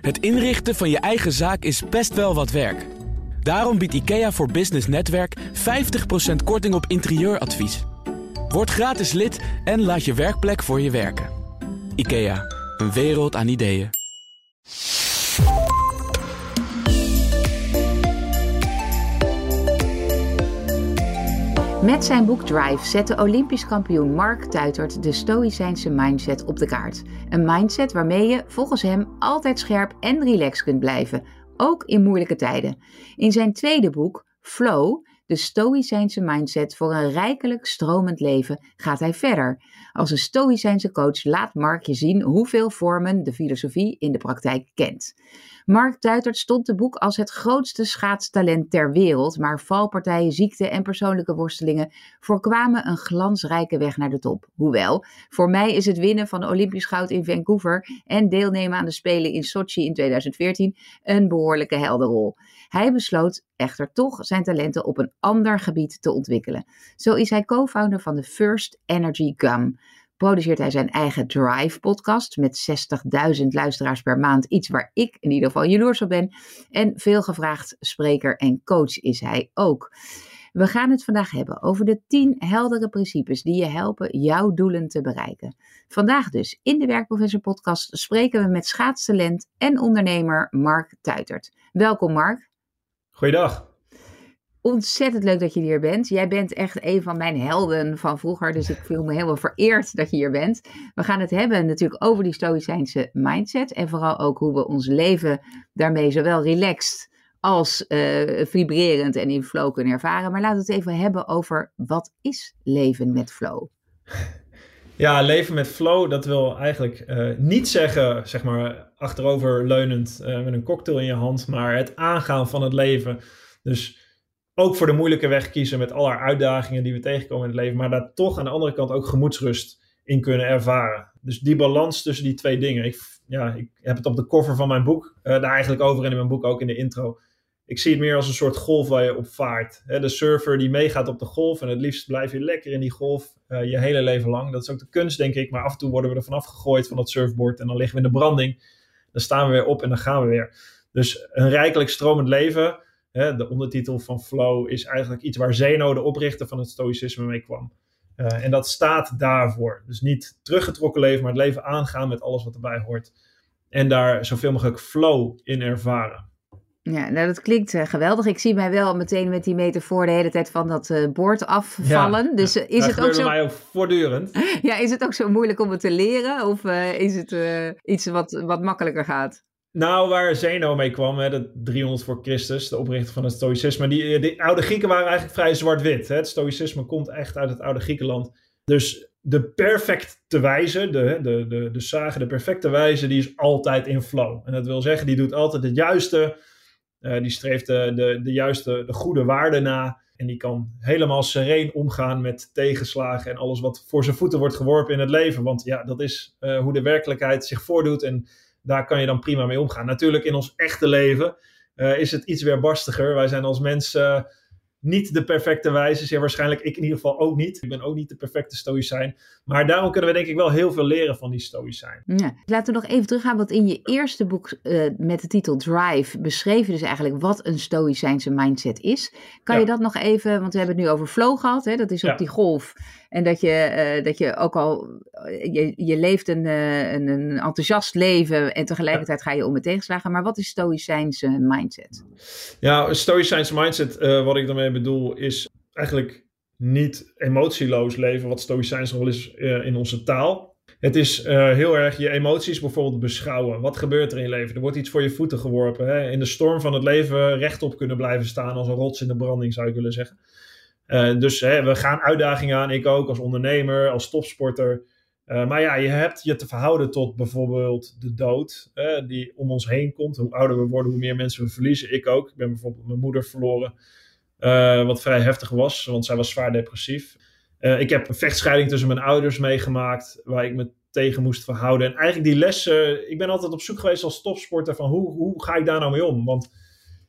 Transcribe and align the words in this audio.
Het 0.00 0.18
inrichten 0.18 0.74
van 0.74 0.90
je 0.90 0.98
eigen 0.98 1.32
zaak 1.32 1.62
is 1.64 1.82
best 1.88 2.14
wel 2.14 2.34
wat 2.34 2.50
werk. 2.50 2.86
Daarom 3.42 3.78
biedt 3.78 3.94
IKEA 3.94 4.32
voor 4.32 4.50
Business 4.50 4.86
Netwerk 4.86 5.36
50% 5.38 5.40
korting 6.44 6.74
op 6.74 6.84
interieuradvies. 6.88 7.84
Word 8.48 8.70
gratis 8.70 9.12
lid 9.12 9.40
en 9.64 9.82
laat 9.82 10.04
je 10.04 10.14
werkplek 10.14 10.62
voor 10.62 10.80
je 10.80 10.90
werken. 10.90 11.26
IKEA, 11.94 12.44
een 12.76 12.92
wereld 12.92 13.36
aan 13.36 13.48
ideeën. 13.48 13.90
Met 21.82 22.04
zijn 22.04 22.24
boek 22.24 22.42
Drive 22.42 22.86
zette 22.86 23.16
Olympisch 23.16 23.66
kampioen 23.66 24.14
Mark 24.14 24.44
Tuitert 24.44 25.02
de 25.02 25.12
Stoïcijnse 25.12 25.90
mindset 25.90 26.44
op 26.44 26.58
de 26.58 26.66
kaart. 26.66 27.02
Een 27.28 27.44
mindset 27.44 27.92
waarmee 27.92 28.28
je, 28.28 28.44
volgens 28.46 28.82
hem, 28.82 29.16
altijd 29.18 29.58
scherp 29.58 29.96
en 30.00 30.24
relaxed 30.24 30.64
kunt 30.64 30.80
blijven, 30.80 31.24
ook 31.56 31.84
in 31.84 32.02
moeilijke 32.02 32.36
tijden. 32.36 32.76
In 33.16 33.32
zijn 33.32 33.52
tweede 33.52 33.90
boek, 33.90 34.26
Flow, 34.40 35.06
de 35.26 35.36
Stoïcijnse 35.36 36.20
mindset 36.20 36.76
voor 36.76 36.94
een 36.94 37.10
rijkelijk 37.10 37.66
stromend 37.66 38.20
leven, 38.20 38.64
gaat 38.76 39.00
hij 39.00 39.14
verder. 39.14 39.62
Als 39.92 40.10
een 40.10 40.18
Stoïcijnse 40.18 40.90
coach 40.90 41.24
laat 41.24 41.54
Mark 41.54 41.86
je 41.86 41.94
zien 41.94 42.22
hoeveel 42.22 42.70
vormen 42.70 43.22
de 43.22 43.32
filosofie 43.32 43.96
in 43.98 44.12
de 44.12 44.18
praktijk 44.18 44.70
kent. 44.74 45.14
Mark 45.68 46.00
Tuitert 46.00 46.36
stond 46.36 46.66
de 46.66 46.74
boek 46.74 46.94
als 46.94 47.16
het 47.16 47.30
grootste 47.30 47.84
schaatstalent 47.84 48.70
ter 48.70 48.92
wereld, 48.92 49.38
maar 49.38 49.60
valpartijen, 49.60 50.32
ziekte 50.32 50.68
en 50.68 50.82
persoonlijke 50.82 51.34
worstelingen 51.34 51.92
voorkwamen 52.20 52.88
een 52.88 52.96
glansrijke 52.96 53.78
weg 53.78 53.96
naar 53.96 54.10
de 54.10 54.18
top. 54.18 54.48
Hoewel, 54.54 55.04
voor 55.28 55.50
mij 55.50 55.74
is 55.74 55.86
het 55.86 55.98
winnen 55.98 56.28
van 56.28 56.44
Olympisch 56.44 56.84
goud 56.84 57.10
in 57.10 57.24
Vancouver 57.24 57.86
en 58.04 58.28
deelnemen 58.28 58.78
aan 58.78 58.84
de 58.84 58.90
Spelen 58.90 59.32
in 59.32 59.42
Sochi 59.42 59.86
in 59.86 59.94
2014 59.94 60.76
een 61.02 61.28
behoorlijke 61.28 61.76
helderrol. 61.76 62.36
Hij 62.68 62.92
besloot 62.92 63.42
echter 63.56 63.92
toch 63.92 64.26
zijn 64.26 64.42
talenten 64.42 64.84
op 64.84 64.98
een 64.98 65.12
ander 65.20 65.58
gebied 65.58 66.02
te 66.02 66.12
ontwikkelen. 66.12 66.64
Zo 66.96 67.14
is 67.14 67.30
hij 67.30 67.44
co-founder 67.44 68.00
van 68.00 68.16
de 68.16 68.22
First 68.22 68.78
Energy 68.86 69.32
Gum 69.36 69.78
produceert 70.18 70.58
hij 70.58 70.70
zijn 70.70 70.88
eigen 70.88 71.26
Drive-podcast 71.26 72.36
met 72.36 72.68
60.000 73.40 73.46
luisteraars 73.46 74.02
per 74.02 74.18
maand. 74.18 74.44
Iets 74.44 74.68
waar 74.68 74.90
ik 74.92 75.16
in 75.20 75.30
ieder 75.30 75.48
geval 75.48 75.64
jaloers 75.64 76.02
op 76.02 76.08
ben. 76.08 76.34
En 76.70 76.92
veelgevraagd 76.96 77.76
spreker 77.80 78.36
en 78.36 78.60
coach 78.64 78.98
is 78.98 79.20
hij 79.20 79.50
ook. 79.54 79.90
We 80.52 80.66
gaan 80.66 80.90
het 80.90 81.04
vandaag 81.04 81.30
hebben 81.30 81.62
over 81.62 81.84
de 81.84 82.00
10 82.06 82.34
heldere 82.38 82.88
principes 82.88 83.42
die 83.42 83.54
je 83.54 83.66
helpen 83.66 84.18
jouw 84.20 84.52
doelen 84.52 84.88
te 84.88 85.00
bereiken. 85.00 85.56
Vandaag 85.88 86.30
dus 86.30 86.60
in 86.62 86.78
de 86.78 86.86
Werkprofessor 86.86 87.40
podcast 87.40 87.98
spreken 87.98 88.42
we 88.42 88.48
met 88.48 88.66
schaatstalent 88.66 89.46
en 89.58 89.80
ondernemer 89.80 90.46
Mark 90.50 90.94
Tuitert. 91.00 91.52
Welkom 91.72 92.12
Mark. 92.12 92.50
Goeiedag 93.10 93.67
ontzettend 94.62 95.24
leuk 95.24 95.40
dat 95.40 95.54
je 95.54 95.60
hier 95.60 95.80
bent. 95.80 96.08
Jij 96.08 96.28
bent 96.28 96.52
echt 96.52 96.84
een 96.84 97.02
van 97.02 97.16
mijn 97.16 97.40
helden 97.40 97.98
van 97.98 98.18
vroeger, 98.18 98.52
dus 98.52 98.70
ik 98.70 98.76
voel 98.84 99.04
me 99.04 99.12
helemaal 99.12 99.36
vereerd 99.36 99.96
dat 99.96 100.10
je 100.10 100.16
hier 100.16 100.30
bent. 100.30 100.60
We 100.94 101.02
gaan 101.02 101.20
het 101.20 101.30
hebben 101.30 101.66
natuurlijk 101.66 102.04
over 102.04 102.24
die 102.24 102.34
stoïcijnse 102.34 103.10
mindset 103.12 103.72
en 103.72 103.88
vooral 103.88 104.18
ook 104.18 104.38
hoe 104.38 104.54
we 104.54 104.66
ons 104.66 104.86
leven 104.86 105.40
daarmee 105.72 106.10
zowel 106.10 106.42
relaxed 106.42 107.08
als 107.40 107.84
uh, 107.88 108.44
vibrerend 108.46 109.16
en 109.16 109.30
in 109.30 109.44
flow 109.44 109.72
kunnen 109.74 109.92
ervaren. 109.92 110.32
Maar 110.32 110.40
laten 110.40 110.64
we 110.66 110.72
het 110.72 110.80
even 110.80 110.96
hebben 110.96 111.28
over 111.28 111.72
wat 111.76 112.12
is 112.20 112.54
leven 112.62 113.12
met 113.12 113.32
flow? 113.32 113.66
Ja, 114.96 115.22
leven 115.22 115.54
met 115.54 115.68
flow, 115.68 116.10
dat 116.10 116.24
wil 116.24 116.58
eigenlijk 116.58 117.04
uh, 117.06 117.30
niet 117.36 117.68
zeggen, 117.68 118.28
zeg 118.28 118.44
maar, 118.44 118.90
achteroverleunend 118.96 120.20
uh, 120.22 120.44
met 120.44 120.52
een 120.52 120.62
cocktail 120.62 120.98
in 120.98 121.04
je 121.04 121.12
hand, 121.12 121.46
maar 121.46 121.76
het 121.76 121.96
aangaan 121.96 122.48
van 122.48 122.62
het 122.62 122.72
leven. 122.72 123.20
Dus 123.62 123.97
ook 124.58 124.76
voor 124.76 124.86
de 124.86 124.92
moeilijke 124.92 125.28
weg 125.28 125.50
kiezen 125.50 125.78
met 125.78 125.92
alle 125.92 126.18
uitdagingen 126.18 126.82
die 126.82 126.92
we 126.92 126.98
tegenkomen 126.98 127.48
in 127.48 127.50
het 127.50 127.60
leven, 127.60 127.76
maar 127.76 127.90
daar 127.90 128.12
toch 128.14 128.38
aan 128.38 128.44
de 128.44 128.50
andere 128.50 128.72
kant 128.72 128.90
ook 128.90 129.06
gemoedsrust 129.06 129.80
in 130.04 130.20
kunnen 130.20 130.46
ervaren. 130.46 131.10
Dus 131.20 131.38
die 131.38 131.56
balans 131.56 132.02
tussen 132.02 132.24
die 132.24 132.34
twee 132.34 132.58
dingen. 132.58 132.84
Ik, 132.84 132.96
ja, 133.26 133.54
ik 133.54 133.70
heb 133.80 133.96
het 133.96 134.06
op 134.06 134.16
de 134.16 134.26
cover 134.26 134.56
van 134.56 134.68
mijn 134.68 134.84
boek, 134.84 135.14
uh, 135.16 135.32
daar 135.32 135.52
eigenlijk 135.52 135.82
over 135.82 136.04
in 136.04 136.16
mijn 136.16 136.28
boek 136.28 136.44
ook 136.44 136.60
in 136.60 136.66
de 136.66 136.76
intro. 136.76 137.18
Ik 137.66 137.78
zie 137.78 137.90
het 137.90 138.00
meer 138.00 138.16
als 138.16 138.28
een 138.28 138.34
soort 138.34 138.56
golf 138.56 138.88
waar 138.88 139.04
je 139.04 139.16
op 139.16 139.26
vaart. 139.26 139.82
de 139.86 140.08
surfer 140.08 140.58
die 140.58 140.70
meegaat 140.70 141.08
op 141.08 141.18
de 141.18 141.24
golf 141.24 141.60
en 141.60 141.68
het 141.68 141.80
liefst 141.80 142.06
blijf 142.06 142.32
je 142.32 142.40
lekker 142.40 142.72
in 142.72 142.80
die 142.80 142.90
golf 142.90 143.34
uh, 143.48 143.64
je 143.64 143.78
hele 143.78 144.02
leven 144.02 144.30
lang. 144.30 144.52
Dat 144.52 144.62
is 144.62 144.70
ook 144.70 144.78
de 144.78 144.88
kunst, 144.88 145.18
denk 145.18 145.34
ik. 145.34 145.50
Maar 145.50 145.64
af 145.64 145.72
en 145.72 145.78
toe 145.78 145.90
worden 145.90 146.10
we 146.10 146.16
er 146.16 146.22
vanaf 146.22 146.46
gegooid 146.46 146.88
van 146.88 146.96
dat 146.96 147.10
surfboard 147.10 147.60
en 147.60 147.66
dan 147.66 147.76
liggen 147.76 147.98
we 147.98 148.06
in 148.06 148.12
de 148.12 148.18
branding. 148.18 148.62
Dan 149.12 149.22
staan 149.22 149.46
we 149.46 149.52
weer 149.52 149.64
op 149.64 149.82
en 149.82 149.88
dan 149.88 149.98
gaan 149.98 150.22
we 150.22 150.28
weer. 150.28 150.54
Dus 150.92 151.28
een 151.32 151.48
rijkelijk 151.48 151.90
stromend 151.90 152.28
leven 152.28 152.78
de 153.12 153.48
ondertitel 153.50 153.98
van 153.98 154.20
Flow 154.20 154.70
is 154.70 154.84
eigenlijk 154.84 155.22
iets 155.22 155.36
waar 155.36 155.54
Zeno, 155.54 155.94
de 155.94 156.02
oprichter 156.02 156.46
van 156.46 156.58
het 156.58 156.68
Stoïcisme, 156.68 157.24
mee 157.24 157.40
kwam. 157.40 157.72
Uh, 158.16 158.44
en 158.44 158.50
dat 158.50 158.68
staat 158.68 159.18
daarvoor. 159.18 159.82
Dus 159.86 160.00
niet 160.00 160.38
teruggetrokken 160.42 161.00
leven, 161.00 161.22
maar 161.22 161.32
het 161.32 161.40
leven 161.40 161.64
aangaan 161.64 162.08
met 162.08 162.20
alles 162.20 162.44
wat 162.44 162.54
erbij 162.54 162.78
hoort. 162.78 163.12
En 163.68 163.88
daar 163.88 164.24
zoveel 164.24 164.52
mogelijk 164.52 164.80
flow 164.80 165.38
in 165.42 165.62
ervaren. 165.62 166.26
Ja, 166.82 167.08
nou 167.10 167.26
dat 167.26 167.40
klinkt 167.40 167.72
uh, 167.72 167.86
geweldig. 167.86 168.26
Ik 168.26 168.38
zie 168.38 168.54
mij 168.54 168.70
wel 168.70 168.96
meteen 168.96 169.28
met 169.28 169.44
die 169.44 169.54
metafoor 169.54 170.06
de 170.06 170.12
hele 170.12 170.30
tijd 170.30 170.50
van 170.50 170.68
dat 170.68 170.88
uh, 170.88 171.08
bord 171.12 171.46
afvallen. 171.46 172.24
Ja, 172.24 172.34
dus 172.34 172.56
uh, 172.56 172.68
is 172.68 172.86
het 172.86 173.00
ook 173.00 173.14
zo. 173.14 173.24
mij 173.24 173.42
ook 173.42 173.50
voortdurend. 173.50 174.30
ja, 174.62 174.76
is 174.76 174.90
het 174.90 175.04
ook 175.04 175.14
zo 175.14 175.28
moeilijk 175.28 175.60
om 175.60 175.70
het 175.70 175.80
te 175.80 175.90
leren? 175.90 176.46
Of 176.46 176.64
is 176.98 177.14
het 177.14 177.36
iets 177.84 178.06
wat, 178.06 178.42
wat 178.46 178.62
makkelijker 178.62 179.04
gaat? 179.04 179.44
Nou, 179.78 180.08
waar 180.08 180.36
Zeno 180.36 180.74
mee 180.74 180.90
kwam, 180.90 181.18
hè, 181.18 181.30
de 181.30 181.50
300 181.54 182.04
voor 182.04 182.18
Christus, 182.22 182.68
de 182.68 182.76
oprichter 182.76 183.12
van 183.12 183.24
het 183.24 183.32
Stoïcisme. 183.32 183.88
Die, 183.88 184.18
die 184.18 184.42
oude 184.42 184.62
Grieken 184.62 184.88
waren 184.88 185.06
eigenlijk 185.06 185.34
vrij 185.34 185.54
zwart-wit. 185.54 186.08
Het 186.08 186.28
Stoïcisme 186.28 186.86
komt 186.86 187.08
echt 187.08 187.36
uit 187.36 187.50
het 187.50 187.60
oude 187.60 187.80
Griekenland. 187.80 188.30
Dus 188.64 189.10
de 189.20 189.42
perfecte 189.42 190.40
wijze, 190.40 190.90
de, 190.90 191.18
de, 191.22 191.46
de, 191.46 191.70
de 191.70 191.80
sage, 191.80 192.18
de 192.18 192.26
perfecte 192.26 192.68
wijze, 192.68 193.06
die 193.06 193.18
is 193.18 193.36
altijd 193.36 193.86
in 193.86 194.02
flow. 194.02 194.42
En 194.44 194.52
dat 194.52 194.66
wil 194.66 194.82
zeggen, 194.82 195.06
die 195.06 195.16
doet 195.16 195.32
altijd 195.32 195.62
het 195.62 195.76
juiste. 195.76 196.36
Uh, 197.00 197.20
die 197.20 197.30
streeft 197.30 197.66
de, 197.66 197.92
de, 197.94 198.20
de 198.22 198.32
juiste, 198.32 198.84
de 198.86 198.92
goede 198.92 199.24
waarde 199.24 199.60
na. 199.60 200.00
En 200.16 200.26
die 200.26 200.36
kan 200.36 200.70
helemaal 200.78 201.22
sereen 201.22 201.74
omgaan 201.74 202.20
met 202.20 202.50
tegenslagen 202.54 203.30
en 203.30 203.36
alles 203.36 203.60
wat 203.60 203.84
voor 203.88 204.04
zijn 204.04 204.16
voeten 204.16 204.38
wordt 204.38 204.56
geworpen 204.56 204.94
in 204.94 205.00
het 205.00 205.10
leven. 205.10 205.42
Want 205.42 205.64
ja, 205.64 205.84
dat 205.84 206.00
is 206.00 206.36
uh, 206.40 206.60
hoe 206.60 206.72
de 206.72 206.82
werkelijkheid 206.82 207.44
zich 207.44 207.62
voordoet. 207.62 208.02
En 208.02 208.28
daar 208.68 208.86
kan 208.86 209.00
je 209.00 209.06
dan 209.06 209.20
prima 209.20 209.46
mee 209.46 209.60
omgaan. 209.60 209.86
Natuurlijk 209.86 210.24
in 210.24 210.34
ons 210.34 210.52
echte 210.56 210.88
leven 210.88 211.36
uh, 211.76 211.98
is 211.98 212.12
het 212.12 212.24
iets 212.24 212.42
weerbarstiger. 212.42 213.14
Wij 213.14 213.28
zijn 213.28 213.44
als 213.44 213.60
mensen 213.60 214.26
niet 214.80 215.14
de 215.14 215.24
perfecte 215.24 215.70
wijze. 215.70 216.06
Zeer 216.06 216.20
waarschijnlijk 216.20 216.60
ik 216.60 216.76
in 216.76 216.82
ieder 216.82 216.96
geval 216.96 217.18
ook 217.18 217.36
niet. 217.36 217.62
Ik 217.62 217.68
ben 217.68 217.82
ook 217.82 217.94
niet 217.94 218.08
de 218.08 218.16
perfecte 218.16 218.56
stoïcijn. 218.56 219.16
Maar 219.44 219.66
daarom 219.66 219.90
kunnen 219.90 220.10
we 220.10 220.16
denk 220.16 220.28
ik 220.28 220.36
wel 220.36 220.50
heel 220.50 220.72
veel 220.72 220.84
leren 220.84 221.16
van 221.16 221.30
die 221.30 221.40
stoïcijn. 221.40 222.02
Ja. 222.06 222.34
Laten 222.44 222.74
we 222.74 222.80
nog 222.80 222.90
even 222.90 223.06
teruggaan. 223.06 223.36
Want 223.36 223.50
in 223.50 223.66
je 223.66 223.80
eerste 223.82 224.26
boek 224.26 224.56
uh, 224.62 224.90
met 224.96 225.20
de 225.20 225.26
titel 225.26 225.56
Drive 225.56 226.20
beschreef 226.20 226.66
je 226.66 226.72
dus 226.72 226.82
eigenlijk 226.82 227.20
wat 227.20 227.46
een 227.46 227.58
stoïcijnse 227.58 228.30
mindset 228.30 228.80
is. 228.80 229.14
Kan 229.42 229.54
ja. 229.54 229.60
je 229.60 229.66
dat 229.66 229.80
nog 229.80 229.94
even, 229.94 230.40
want 230.40 230.52
we 230.52 230.58
hebben 230.58 230.76
het 230.76 230.84
nu 230.84 230.90
over 230.90 231.06
flow 231.06 231.38
gehad. 231.38 231.64
Hè? 231.64 231.76
Dat 231.76 231.90
is 231.90 232.04
op 232.04 232.10
ja. 232.10 232.16
die 232.16 232.28
golf. 232.28 232.74
En 233.08 233.24
dat 233.24 233.40
je, 233.40 233.94
uh, 233.98 234.04
dat 234.04 234.18
je 234.18 234.36
ook 234.36 234.56
al, 234.56 234.88
je, 235.52 235.72
je 235.76 235.96
leeft 235.96 236.28
een, 236.28 236.44
uh, 236.44 236.92
een, 236.92 237.08
een, 237.08 237.38
enthousiast 237.38 237.94
leven 237.94 238.54
en 238.54 238.64
tegelijkertijd 238.64 239.22
ga 239.22 239.32
je 239.32 239.46
om 239.46 239.52
met 239.52 239.62
tegenslagen. 239.62 240.10
Maar 240.10 240.22
wat 240.22 240.38
is 240.38 240.48
stoïcijnse 240.48 241.38
mindset? 241.40 242.04
Ja, 242.60 242.94
stoïcijnse 242.94 243.54
mindset, 243.54 243.98
wat 243.98 244.36
ik 244.36 244.46
daarmee 244.46 244.70
bedoel, 244.70 245.14
is 245.16 245.48
eigenlijk 245.72 246.26
niet 246.56 247.12
emotieloos 247.16 247.96
leven, 247.96 248.28
wat 248.28 248.40
stoïcijns 248.40 248.92
rol 248.92 249.08
is 249.08 249.34
in 249.64 249.76
onze 249.76 250.02
taal. 250.02 250.56
Het 250.80 250.96
is 250.96 251.24
heel 251.26 251.78
erg 251.78 251.96
je 251.96 252.10
emoties 252.10 252.60
bijvoorbeeld 252.60 253.00
beschouwen. 253.00 253.60
Wat 253.60 253.76
gebeurt 253.76 254.12
er 254.12 254.18
in 254.18 254.24
je 254.24 254.30
leven? 254.30 254.54
Er 254.54 254.60
wordt 254.60 254.76
iets 254.76 254.90
voor 254.90 255.02
je 255.02 255.10
voeten 255.10 255.38
geworpen. 255.38 255.86
Hè? 255.86 256.10
In 256.10 256.18
de 256.18 256.24
storm 256.24 256.60
van 256.60 256.72
het 256.72 256.82
leven 256.82 257.38
rechtop 257.38 257.76
kunnen 257.76 257.96
blijven 257.96 258.26
staan 258.26 258.56
als 258.56 258.68
een 258.68 258.74
rots 258.74 259.00
in 259.00 259.08
de 259.08 259.16
branding, 259.16 259.52
zou 259.52 259.66
je 259.66 259.74
willen 259.74 259.92
zeggen. 259.92 260.18
Uh, 260.88 261.18
dus 261.18 261.40
hè, 261.40 261.62
we 261.62 261.74
gaan 261.74 262.00
uitdagingen 262.00 262.56
aan, 262.56 262.70
ik 262.70 262.86
ook 262.86 263.08
als 263.08 263.18
ondernemer, 263.18 263.90
als 263.90 264.10
topsporter. 264.10 264.82
Uh, 265.26 265.48
maar 265.48 265.60
ja, 265.60 265.74
je 265.74 265.88
hebt 265.88 266.22
je 266.22 266.36
te 266.36 266.46
verhouden 266.46 266.90
tot 266.90 267.16
bijvoorbeeld 267.16 268.00
de 268.00 268.14
dood 268.14 268.70
die 269.06 269.32
om 269.36 269.50
ons 269.50 269.68
heen 269.68 269.92
komt. 269.92 270.16
Hoe 270.16 270.30
ouder 270.30 270.56
we 270.56 270.66
worden, 270.66 270.92
hoe 270.92 271.00
meer 271.00 271.16
mensen 271.16 271.44
we 271.44 271.50
verliezen. 271.50 271.92
Ik 271.92 272.06
ook. 272.06 272.28
Ik 272.28 272.36
ben 272.36 272.48
bijvoorbeeld 272.48 272.86
mijn 272.86 272.98
moeder 272.98 273.24
verloren, 273.24 273.74
wat 274.86 275.02
vrij 275.02 275.20
heftig 275.20 275.48
was, 275.48 275.84
want 275.84 276.04
zij 276.04 276.16
was 276.16 276.30
zwaar 276.30 276.52
depressief. 276.52 277.16
ik 277.58 277.90
heb 277.90 278.08
een 278.08 278.14
vechtscheiding 278.14 278.68
tussen 278.68 278.88
mijn 278.88 279.00
ouders 279.00 279.38
meegemaakt, 279.38 280.20
waar 280.24 280.44
ik 280.44 280.54
me 280.54 280.70
tegen 280.90 281.22
moest 281.22 281.44
verhouden. 281.44 281.86
En 281.86 281.96
eigenlijk 281.96 282.30
die 282.30 282.38
lessen, 282.38 283.10
ik 283.10 283.18
ben 283.18 283.30
altijd 283.30 283.52
op 283.52 283.60
zoek 283.60 283.78
geweest 283.78 284.04
als 284.04 284.22
topsporter 284.22 284.74
van 284.74 284.88
hoe, 284.90 285.10
hoe 285.10 285.44
ga 285.44 285.54
ik 285.54 285.66
daar 285.66 285.80
nou 285.80 285.92
mee 285.92 286.04
om? 286.04 286.24
Want 286.24 286.50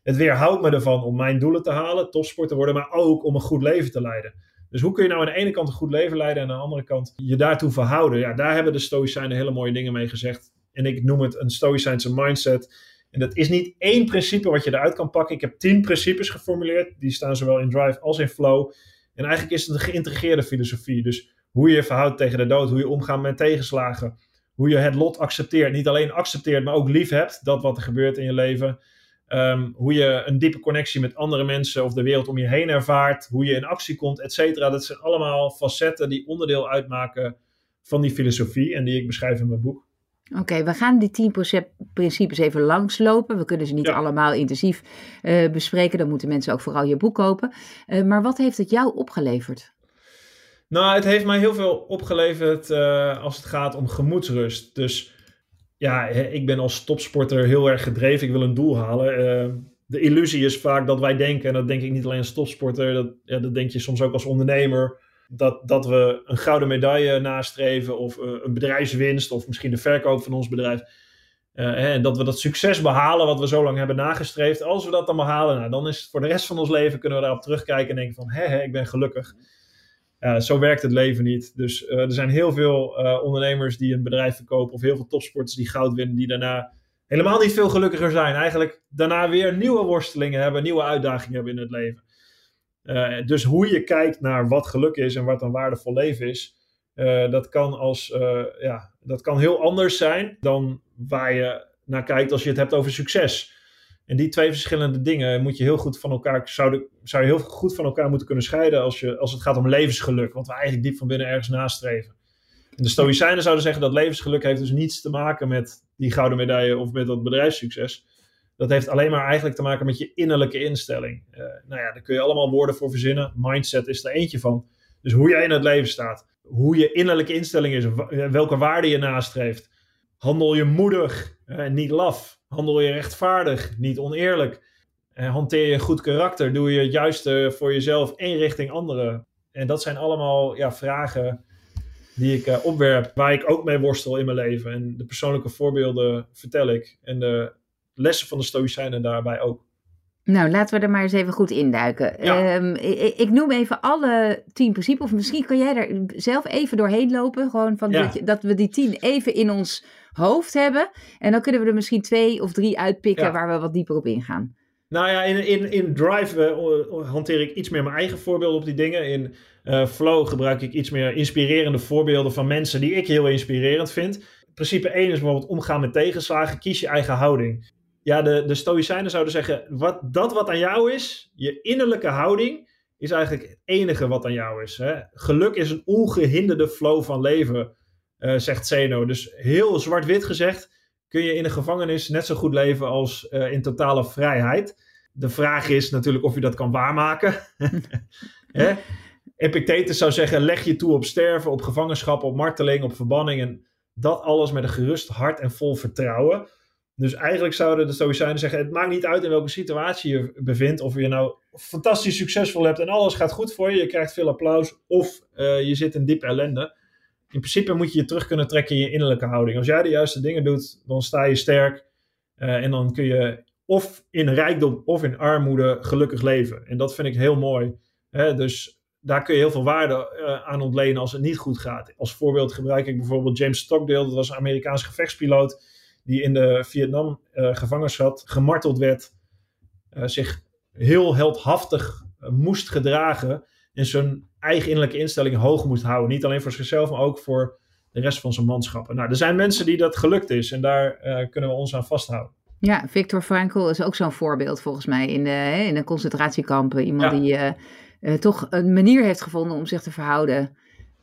het 0.04 0.16
weerhoudt 0.16 0.62
me 0.62 0.70
ervan 0.70 1.04
om 1.04 1.16
mijn 1.16 1.40
doelen 1.40 1.64
te 1.64 1.72
halen, 1.72 2.12
topsport 2.12 2.50
te 2.50 2.56
worden, 2.56 2.76
maar 2.76 2.92
ook 2.92 3.24
om 3.24 3.36
een 3.36 3.42
goed 3.42 3.62
leven 3.62 3.92
te 3.92 4.02
leiden. 4.02 4.34
Dus 4.70 4.82
hoe 4.82 4.92
kun 4.92 5.04
je 5.04 5.10
nou 5.10 5.22
aan 5.22 5.34
de 5.34 5.40
ene 5.40 5.52
kant 5.52 5.68
een 5.68 5.74
goed 5.74 5.92
leven 5.92 6.18
leiden 6.18 6.44
en 6.44 6.50
aan 6.50 6.56
de 6.56 6.64
andere 6.64 6.84
kant 6.84 7.14
je 7.16 7.36
daartoe 7.36 7.72
verhouden? 7.72 8.20
Ja, 8.20 8.34
daar 8.34 8.54
hebben 8.54 8.74
de 8.74 8.80
Stoïcijnen 8.80 9.38
hele 9.38 9.52
mooie 9.52 9.74
dingen 9.74 9.94
mee 9.94 10.08
gezegd. 10.08 10.52
En 10.72 10.86
ik 10.86 11.04
noem 11.04 11.22
het 11.22 11.36
een 11.36 11.50
stoïcijnse 11.50 12.14
mindset. 12.14 12.76
En 13.12 13.20
dat 13.20 13.36
is 13.38 13.50
niet 13.50 13.76
één 13.78 14.06
principe 14.06 14.50
wat 14.50 14.64
je 14.64 14.70
eruit 14.70 14.94
kan 14.94 15.10
pakken. 15.10 15.36
Ik 15.36 15.42
heb 15.42 15.60
tien 15.60 15.82
principes 15.82 16.30
geformuleerd. 16.30 16.94
Die 17.00 17.12
staan 17.12 17.36
zowel 17.36 17.60
in 17.60 17.70
Drive 17.70 18.00
als 18.00 18.20
in 18.20 18.30
Flow. 18.30 18.72
En 19.16 19.26
eigenlijk 19.26 19.54
is 19.54 19.68
het 19.68 19.76
een 19.76 19.82
geïntegreerde 19.82 20.44
filosofie. 20.44 21.04
Dus 21.04 21.30
hoe 21.52 21.70
je 21.70 21.76
je 21.76 21.84
verhoudt 21.84 22.18
tegen 22.18 22.38
de 22.38 22.46
dood, 22.46 22.70
hoe 22.70 22.78
je 22.78 22.88
omgaat 22.88 23.22
met 23.22 23.38
tegenslagen, 23.38 24.18
hoe 24.54 24.70
je 24.70 24.78
het 24.78 24.96
lot 24.96 25.18
accepteert. 25.18 25.74
Niet 25.74 25.88
alleen 25.88 26.12
accepteert, 26.12 26.64
maar 26.64 26.74
ook 26.74 26.90
lief 26.90 27.10
hebt, 27.10 27.46
dat 27.46 27.62
wat 27.62 27.78
er 27.78 27.84
gebeurt 27.84 28.18
in 28.18 28.24
je 28.24 28.34
leven. 28.34 28.80
Ehm, 29.30 29.72
hoe 29.74 29.94
je 29.94 30.24
een 30.26 30.40
diepe 30.40 30.60
connectie 30.60 31.02
met 31.02 31.16
andere 31.16 31.44
mensen 31.44 31.84
of 31.84 31.94
de 31.94 32.04
wereld 32.04 32.28
om 32.28 32.38
je 32.38 32.48
heen 32.48 32.70
ervaart. 32.70 33.28
Hoe 33.28 33.46
je 33.46 33.56
in 33.56 33.66
actie 33.66 33.96
komt, 33.96 34.22
et 34.22 34.34
cetera. 34.34 34.70
Dat 34.70 34.86
zijn 34.86 35.00
allemaal 35.00 35.50
facetten 35.50 36.10
die 36.10 36.28
onderdeel 36.28 36.70
uitmaken 36.70 37.36
van 37.84 38.02
die 38.02 38.12
filosofie 38.12 38.76
en 38.76 38.84
die 38.84 39.00
ik 39.00 39.08
beschrijf 39.08 39.40
in 39.40 39.48
mijn 39.48 39.62
boek. 39.62 39.88
Oké, 40.40 40.64
we 40.64 40.74
gaan 40.74 41.00
die 41.00 41.10
tien 41.10 41.34
principes 41.94 42.38
even 42.38 42.62
langslopen. 42.62 43.38
We 43.38 43.46
kunnen 43.46 43.68
ze 43.68 43.74
niet 43.74 43.88
allemaal 43.90 44.34
intensief 44.34 44.82
uh, 45.22 45.50
bespreken. 45.52 45.98
Dan 45.98 46.10
moeten 46.10 46.28
mensen 46.28 46.54
ook 46.54 46.62
vooral 46.62 46.84
je 46.84 46.98
boek 46.98 47.16
kopen. 47.16 47.54
Uh, 47.88 48.04
maar 48.04 48.22
wat 48.22 48.38
heeft 48.38 48.58
het 48.58 48.70
jou 48.70 48.96
opgeleverd? 48.96 49.74
Nou, 50.68 50.96
het 50.96 51.04
heeft 51.04 51.26
mij 51.26 51.40
heel 51.40 51.54
veel 51.54 51.76
opgeleverd 51.78 52.70
uh, 52.70 53.24
als 53.24 53.36
het 53.36 53.46
gaat 53.46 53.76
om 53.76 53.88
gemoedsrust. 53.88 54.76
Dus 54.76 55.16
ja, 55.80 56.08
ik 56.08 56.46
ben 56.46 56.60
als 56.60 56.84
topsporter 56.84 57.46
heel 57.46 57.70
erg 57.70 57.84
gedreven. 57.84 58.28
Ik 58.28 58.34
wil 58.34 58.42
een 58.42 58.54
doel 58.54 58.78
halen. 58.78 59.74
de 59.86 60.00
illusie 60.00 60.46
is 60.46 60.58
vaak 60.58 60.88
dat 60.88 61.00
wij 61.00 61.16
denken, 61.16 61.48
en 61.48 61.54
dat 61.54 61.68
denk 61.68 61.82
ik 61.82 61.92
niet 61.92 62.06
alleen 62.06 62.18
als 62.18 62.34
topsporter, 62.34 62.94
dat, 62.94 63.14
ja, 63.24 63.40
dat 63.40 63.54
denk 63.54 63.72
je 63.72 63.80
soms 63.80 64.02
ook 64.02 64.14
als 64.14 64.26
ondernemer 64.26 64.98
dat, 65.32 65.68
dat 65.68 65.86
we 65.86 66.22
een 66.26 66.38
gouden 66.38 66.68
medaille 66.68 67.20
nastreven 67.20 67.98
of 67.98 68.18
uh, 68.18 68.32
een 68.44 68.54
bedrijfswinst 68.54 69.32
of 69.32 69.48
misschien 69.48 69.72
de 69.72 69.78
verkoop 69.78 70.24
van 70.24 70.34
ons 70.34 70.48
bedrijf. 70.48 70.82
Uh, 71.54 71.94
en 71.94 72.02
dat 72.02 72.18
we 72.18 72.24
dat 72.24 72.40
succes 72.40 72.82
behalen 72.82 73.26
wat 73.26 73.40
we 73.40 73.48
zo 73.48 73.64
lang 73.64 73.78
hebben 73.78 73.96
nagestreefd. 73.96 74.64
Als 74.64 74.86
we 74.86 74.92
dat 74.92 75.08
dan 75.08 75.16
behalen, 75.16 75.58
nou, 75.58 75.70
dan 75.70 75.88
is 75.88 76.00
het 76.00 76.10
voor 76.10 76.22
de 76.22 76.28
rest 76.28 76.46
van 76.46 76.60
ons 76.60 76.70
leven 76.70 77.00
kunnen 77.00 77.18
we 77.18 77.24
daarop 77.24 77.42
terugkijken 77.42 77.90
en 77.90 77.96
denken 77.96 78.16
van 78.16 78.32
hé 78.32 78.64
ik 78.64 78.72
ben 78.72 78.88
gelukkig. 78.88 79.34
Zo 80.40 80.60
werkt 80.60 80.82
het 80.82 80.92
leven 80.92 81.24
niet. 81.24 81.58
Dus 81.58 81.82
uh, 81.84 82.00
er 82.00 82.12
zijn 82.12 82.30
heel 82.30 82.54
veel 82.54 82.88
ondernemers 83.24 83.78
die 83.78 83.94
een 83.94 84.04
bedrijf 84.04 84.36
verkopen 84.36 84.74
of 84.74 84.82
heel 84.82 84.96
veel 84.96 85.08
topsporters 85.08 85.56
die 85.56 85.70
goud 85.70 85.94
winnen, 85.94 86.16
die 86.16 86.28
daarna 86.28 86.74
helemaal 87.08 87.40
niet 87.40 87.54
veel 87.54 87.70
gelukkiger 87.70 88.12
zijn. 88.12 88.36
Eigenlijk 88.36 88.82
daarna 88.90 89.30
weer 89.30 89.58
nieuwe 89.58 89.84
worstelingen 89.84 90.42
hebben, 90.42 90.64
nieuwe 90.64 90.84
uitdagingen 90.84 91.36
hebben 91.36 91.54
in 91.54 91.60
het 91.60 91.72
leven. 91.72 92.04
Dus 93.26 93.44
hoe 93.44 93.72
je 93.72 93.84
kijkt 93.84 94.22
naar 94.22 94.48
wat 94.48 94.68
geluk 94.68 94.96
is 94.96 95.16
en 95.16 95.26
wat 95.26 95.42
een 95.42 95.52
waardevol 95.52 95.94
leven 95.94 96.28
is, 96.28 96.56
dat, 97.30 97.50
kan 97.50 97.74
als, 97.74 98.08
ja, 98.60 98.94
dat 99.04 99.22
kan 99.22 99.40
heel 99.40 99.62
anders 99.62 99.98
zijn 99.98 100.38
dan 100.40 100.82
waar 100.96 101.34
je 101.34 101.66
naar 101.86 102.04
kijkt 102.04 102.32
als 102.32 102.44
je 102.44 102.50
het 102.50 102.58
hebt 102.58 102.74
over 102.74 102.92
succes. 102.92 103.59
En 104.10 104.18
die 104.18 104.30
twee 104.30 104.50
verschillende 104.50 105.02
dingen 105.02 105.42
moet 105.42 105.58
je 105.58 105.64
heel 105.64 105.78
goed 105.78 106.00
van 106.00 106.12
elkaar, 106.12 106.50
zou, 106.50 106.84
zou 107.04 107.24
je 107.24 107.30
heel 107.30 107.40
goed 107.40 107.76
van 107.76 107.86
elkaar 107.86 108.10
moeten 108.10 108.28
kunnen 108.28 108.44
scheiden 108.44 108.82
als, 108.82 109.00
je, 109.00 109.18
als 109.18 109.32
het 109.32 109.42
gaat 109.42 109.58
om 109.58 109.70
levensgeluk, 109.70 110.34
wat 110.34 110.48
we 110.48 110.54
eigenlijk 110.54 110.84
diep 110.84 110.98
van 110.98 111.08
binnen 111.08 111.28
ergens 111.28 111.50
nastreven. 111.50 112.16
En 112.76 112.84
de 112.84 112.90
Stoïcijnen 112.90 113.44
zouden 113.44 113.64
zeggen 113.64 113.82
dat 113.82 113.94
levensgeluk 113.94 114.44
heeft 114.44 114.60
dus 114.60 114.72
niets 114.72 115.02
te 115.02 115.10
maken 115.10 115.48
met 115.48 115.86
die 115.98 116.12
gouden 116.12 116.38
medaille 116.38 116.78
of 116.78 116.92
met 116.92 117.08
dat 117.08 117.24
bedrijfssucces 117.24 118.06
dat 118.60 118.70
heeft 118.70 118.88
alleen 118.88 119.12
maar 119.12 119.26
eigenlijk 119.26 119.56
te 119.56 119.62
maken 119.62 119.86
met 119.86 119.98
je 119.98 120.12
innerlijke 120.14 120.64
instelling. 120.64 121.24
Uh, 121.32 121.38
nou 121.40 121.82
ja, 121.82 121.92
daar 121.92 122.02
kun 122.02 122.16
je 122.16 122.22
allemaal 122.22 122.50
woorden 122.50 122.76
voor 122.76 122.90
verzinnen. 122.90 123.34
Mindset 123.36 123.88
is 123.88 124.06
er 124.06 124.12
eentje 124.12 124.40
van. 124.40 124.66
Dus 125.02 125.14
hoe 125.14 125.30
jij 125.30 125.44
in 125.44 125.52
het 125.52 125.64
leven 125.64 125.88
staat. 125.88 126.28
Hoe 126.42 126.78
je 126.78 126.92
innerlijke 126.92 127.34
instelling 127.34 127.74
is. 127.74 127.86
Eh, 127.86 128.30
welke 128.30 128.58
waarde 128.58 128.88
je 128.88 128.98
nastreeft. 128.98 129.70
Handel 130.18 130.54
je 130.54 130.64
moedig, 130.64 131.38
uh, 131.48 131.68
niet 131.68 131.90
laf. 131.90 132.39
Handel 132.50 132.82
je 132.82 132.92
rechtvaardig, 132.92 133.78
niet 133.78 134.00
oneerlijk. 134.00 134.62
hanteer 135.14 135.68
je 135.68 135.80
goed 135.80 136.02
karakter. 136.02 136.54
Doe 136.54 136.72
je 136.72 136.80
het 136.82 136.92
juiste 136.92 137.54
voor 137.58 137.74
jezelf 137.74 138.16
en 138.16 138.38
richting 138.38 138.72
anderen. 138.72 139.28
En 139.52 139.68
dat 139.68 139.82
zijn 139.82 139.98
allemaal 139.98 140.56
ja, 140.56 140.72
vragen 140.72 141.44
die 142.16 142.38
ik 142.38 142.60
opwerp. 142.64 143.12
Waar 143.16 143.34
ik 143.34 143.50
ook 143.50 143.64
mee 143.64 143.80
worstel 143.80 144.18
in 144.18 144.26
mijn 144.26 144.38
leven. 144.38 144.72
En 144.72 144.98
de 144.98 145.06
persoonlijke 145.06 145.50
voorbeelden 145.50 146.28
vertel 146.34 146.70
ik. 146.70 146.98
En 147.04 147.20
de 147.20 147.54
lessen 147.94 148.28
van 148.28 148.38
de 148.38 148.44
Stoïcijnen 148.44 149.02
daarbij 149.02 149.42
ook. 149.42 149.68
Nou, 150.24 150.50
laten 150.50 150.80
we 150.80 150.86
er 150.86 150.92
maar 150.92 151.02
eens 151.02 151.14
even 151.14 151.34
goed 151.34 151.52
induiken. 151.52 152.20
Ehm, 152.20 152.76
ik, 152.76 153.18
ik, 153.18 153.30
noem 153.30 153.52
even 153.52 153.82
alle 153.82 154.44
tien 154.54 154.72
principes. 154.72 155.06
Of 155.06 155.12
misschien 155.12 155.46
kan 155.46 155.58
jij 155.58 155.76
er 155.76 156.04
zelf 156.16 156.48
even 156.48 156.78
doorheen 156.78 157.12
lopen. 157.12 157.50
Gewoon 157.50 157.78
van 157.78 157.92
dat, 157.92 158.20
dat, 158.24 158.44
we 158.44 158.54
die 158.54 158.70
tien 158.70 158.98
even 159.00 159.34
in 159.34 159.50
ons 159.50 159.86
hoofd 160.12 160.54
hebben. 160.54 160.90
En 161.20 161.32
dan 161.32 161.42
kunnen 161.42 161.62
we 161.62 161.68
er 161.68 161.74
misschien 161.74 162.02
twee 162.02 162.42
of 162.42 162.52
drie 162.52 162.80
uitpikken 162.80 163.34
waar 163.34 163.48
we 163.48 163.60
wat 163.60 163.74
dieper 163.74 163.96
op 163.96 164.06
ingaan. 164.06 164.56
Nou 164.88 165.10
ja, 165.10 165.24
in, 165.24 165.48
in, 165.48 165.72
in 165.72 165.94
Drive 165.94 166.56
uh, 167.00 167.10
hanteer 167.10 167.42
ik 167.42 167.54
iets 167.54 167.70
meer 167.70 167.84
mijn 167.84 167.96
eigen 167.96 168.20
voorbeelden 168.20 168.60
op 168.60 168.66
die 168.66 168.74
dingen. 168.74 169.08
In 169.08 169.36
uh, 169.64 169.86
Flow 169.86 170.28
gebruik 170.28 170.62
ik 170.62 170.74
iets 170.74 170.90
meer 170.90 171.16
inspirerende 171.16 171.80
voorbeelden 171.80 172.34
van 172.34 172.48
mensen 172.48 172.82
die 172.82 172.94
ik 172.94 173.08
heel 173.08 173.28
inspirerend 173.28 173.92
vind. 173.92 174.24
Principe 174.54 174.90
1 174.90 175.12
is 175.12 175.20
bijvoorbeeld 175.20 175.50
omgaan 175.50 175.82
met 175.82 175.94
tegenslagen. 175.94 176.60
Kies 176.60 176.80
je 176.80 176.88
eigen 176.88 177.14
houding 177.14 177.72
ja, 178.10 178.22
de, 178.22 178.44
de 178.46 178.56
Stoïcijnen 178.56 179.12
zouden 179.12 179.34
zeggen: 179.34 179.66
wat, 179.70 180.00
dat 180.04 180.34
wat 180.34 180.50
aan 180.50 180.60
jou 180.60 180.92
is, 180.92 181.32
je 181.36 181.62
innerlijke 181.62 182.08
houding, 182.08 182.70
is 182.98 183.12
eigenlijk 183.12 183.44
het 183.44 183.60
enige 183.66 184.08
wat 184.08 184.26
aan 184.26 184.34
jou 184.34 184.64
is. 184.64 184.78
Hè? 184.78 185.02
Geluk 185.12 185.56
is 185.56 185.72
een 185.72 185.82
ongehinderde 185.86 186.68
flow 186.68 187.04
van 187.04 187.22
leven, 187.22 187.76
zegt 188.20 188.68
Zeno. 188.68 189.06
Dus 189.06 189.34
heel 189.36 189.80
zwart-wit 189.80 190.26
gezegd, 190.26 190.70
kun 191.08 191.24
je 191.24 191.34
in 191.34 191.46
een 191.46 191.52
gevangenis 191.52 192.10
net 192.10 192.26
zo 192.26 192.36
goed 192.36 192.54
leven 192.54 192.88
als 192.88 193.28
uh, 193.32 193.52
in 193.52 193.62
totale 193.62 194.06
vrijheid. 194.06 194.76
De 195.12 195.30
vraag 195.30 195.70
is 195.70 195.90
natuurlijk 195.90 196.26
of 196.26 196.36
je 196.36 196.42
dat 196.42 196.56
kan 196.56 196.72
waarmaken. 196.72 197.36
Epictetus 199.36 199.98
zou 199.98 200.12
zeggen: 200.12 200.42
leg 200.42 200.64
je 200.64 200.76
toe 200.76 200.94
op 200.94 201.06
sterven, 201.06 201.52
op 201.52 201.62
gevangenschap, 201.62 202.24
op 202.24 202.36
marteling, 202.36 202.84
op 202.84 202.96
verbanning. 202.96 203.42
En 203.42 203.68
dat 203.94 204.22
alles 204.22 204.52
met 204.52 204.64
een 204.64 204.70
gerust 204.70 205.08
hart 205.08 205.40
en 205.40 205.52
vol 205.52 205.76
vertrouwen. 205.76 206.48
Dus 206.96 207.14
eigenlijk 207.14 207.54
zouden 207.54 207.88
de 207.88 207.94
Stoïcijnen 207.94 208.40
zeggen: 208.40 208.60
het 208.60 208.72
maakt 208.72 208.90
niet 208.90 209.06
uit 209.06 209.24
in 209.24 209.30
welke 209.30 209.50
situatie 209.50 210.12
je 210.12 210.32
bevindt. 210.36 210.82
Of 210.82 210.96
je 210.96 211.08
nou 211.08 211.36
fantastisch 211.52 212.18
succesvol 212.18 212.64
hebt 212.64 212.80
en 212.80 212.90
alles 212.90 213.14
gaat 213.14 213.32
goed 213.32 213.54
voor 213.54 213.72
je. 213.72 213.78
Je 213.78 213.88
krijgt 213.88 214.14
veel 214.14 214.28
applaus. 214.28 214.76
Of 214.88 215.20
uh, 215.36 215.62
je 215.62 215.76
zit 215.76 215.96
in 215.96 216.06
diepe 216.06 216.26
ellende. 216.26 216.78
In 217.32 217.40
principe 217.40 217.74
moet 217.74 217.94
je 217.94 218.00
je 218.00 218.06
terug 218.06 218.28
kunnen 218.28 218.48
trekken 218.48 218.76
in 218.76 218.82
je 218.82 218.92
innerlijke 218.92 219.26
houding. 219.26 219.58
Als 219.58 219.68
jij 219.68 219.84
de 219.84 219.90
juiste 219.90 220.22
dingen 220.22 220.44
doet, 220.44 220.82
dan 220.86 221.02
sta 221.02 221.24
je 221.24 221.36
sterk. 221.36 221.86
Uh, 222.38 222.64
en 222.64 222.72
dan 222.72 222.94
kun 222.94 223.06
je 223.06 223.44
of 223.66 224.06
in 224.10 224.30
rijkdom 224.30 224.82
of 224.86 225.04
in 225.04 225.18
armoede 225.18 225.78
gelukkig 225.82 226.22
leven. 226.22 226.68
En 226.68 226.78
dat 226.78 226.96
vind 226.96 227.08
ik 227.08 227.16
heel 227.16 227.36
mooi. 227.36 227.76
Hè? 228.10 228.34
Dus 228.34 228.82
daar 229.00 229.24
kun 229.24 229.34
je 229.34 229.40
heel 229.40 229.52
veel 229.52 229.64
waarde 229.64 229.94
uh, 230.20 230.48
aan 230.48 230.62
ontlenen 230.62 231.02
als 231.02 231.12
het 231.12 231.22
niet 231.22 231.38
goed 231.38 231.58
gaat. 231.58 231.94
Als 231.98 232.14
voorbeeld 232.14 232.54
gebruik 232.54 232.88
ik 232.88 232.98
bijvoorbeeld 232.98 233.38
James 233.38 233.60
Stockdale. 233.60 234.06
Dat 234.06 234.14
was 234.14 234.30
een 234.30 234.36
Amerikaans 234.36 234.84
gevechtspiloot 234.84 235.64
die 236.04 236.22
in 236.22 236.34
de 236.34 236.64
Vietnam 236.68 237.20
uh, 237.34 237.56
gevangen 237.56 237.90
zat, 237.90 238.24
gemarteld 238.26 238.78
werd, 238.78 239.14
zich 239.90 240.42
heel 240.72 241.16
heldhaftig 241.16 242.06
moest 242.30 242.70
gedragen 242.70 243.44
en 243.74 243.86
zijn 243.86 244.29
eigen 244.40 244.70
innerlijke 244.70 244.98
instelling 244.98 245.36
hoog 245.36 245.66
moest 245.66 245.84
houden. 245.84 246.10
Niet 246.10 246.26
alleen 246.26 246.42
voor 246.42 246.52
zichzelf, 246.52 246.90
maar 246.90 247.00
ook 247.00 247.20
voor 247.20 247.58
de 247.92 248.02
rest 248.02 248.20
van 248.20 248.34
zijn 248.34 248.46
manschappen. 248.46 248.96
Nou, 248.96 249.10
er 249.10 249.16
zijn 249.16 249.36
mensen 249.36 249.66
die 249.66 249.78
dat 249.78 249.98
gelukt 249.98 250.30
is 250.30 250.52
en 250.52 250.62
daar 250.62 250.98
kunnen 251.30 251.50
we 251.50 251.56
ons 251.56 251.76
aan 251.76 251.86
vasthouden. 251.86 252.32
Ja, 252.60 252.86
Victor 252.88 253.22
Frankl 253.22 253.70
is 253.70 253.82
ook 253.82 253.96
zo'n 253.96 254.12
voorbeeld 254.12 254.62
volgens 254.62 254.86
mij 254.86 255.08
in 255.08 255.24
de, 255.24 255.64
in 255.68 255.74
de 255.74 255.84
concentratiekampen. 255.84 256.84
Iemand 256.84 257.26
ja. 257.26 257.56
die 258.00 258.20
toch 258.20 258.48
een 258.50 258.74
manier 258.74 259.04
heeft 259.04 259.22
gevonden 259.22 259.58
om 259.58 259.66
zich 259.66 259.82
te 259.82 259.92
verhouden 259.92 260.58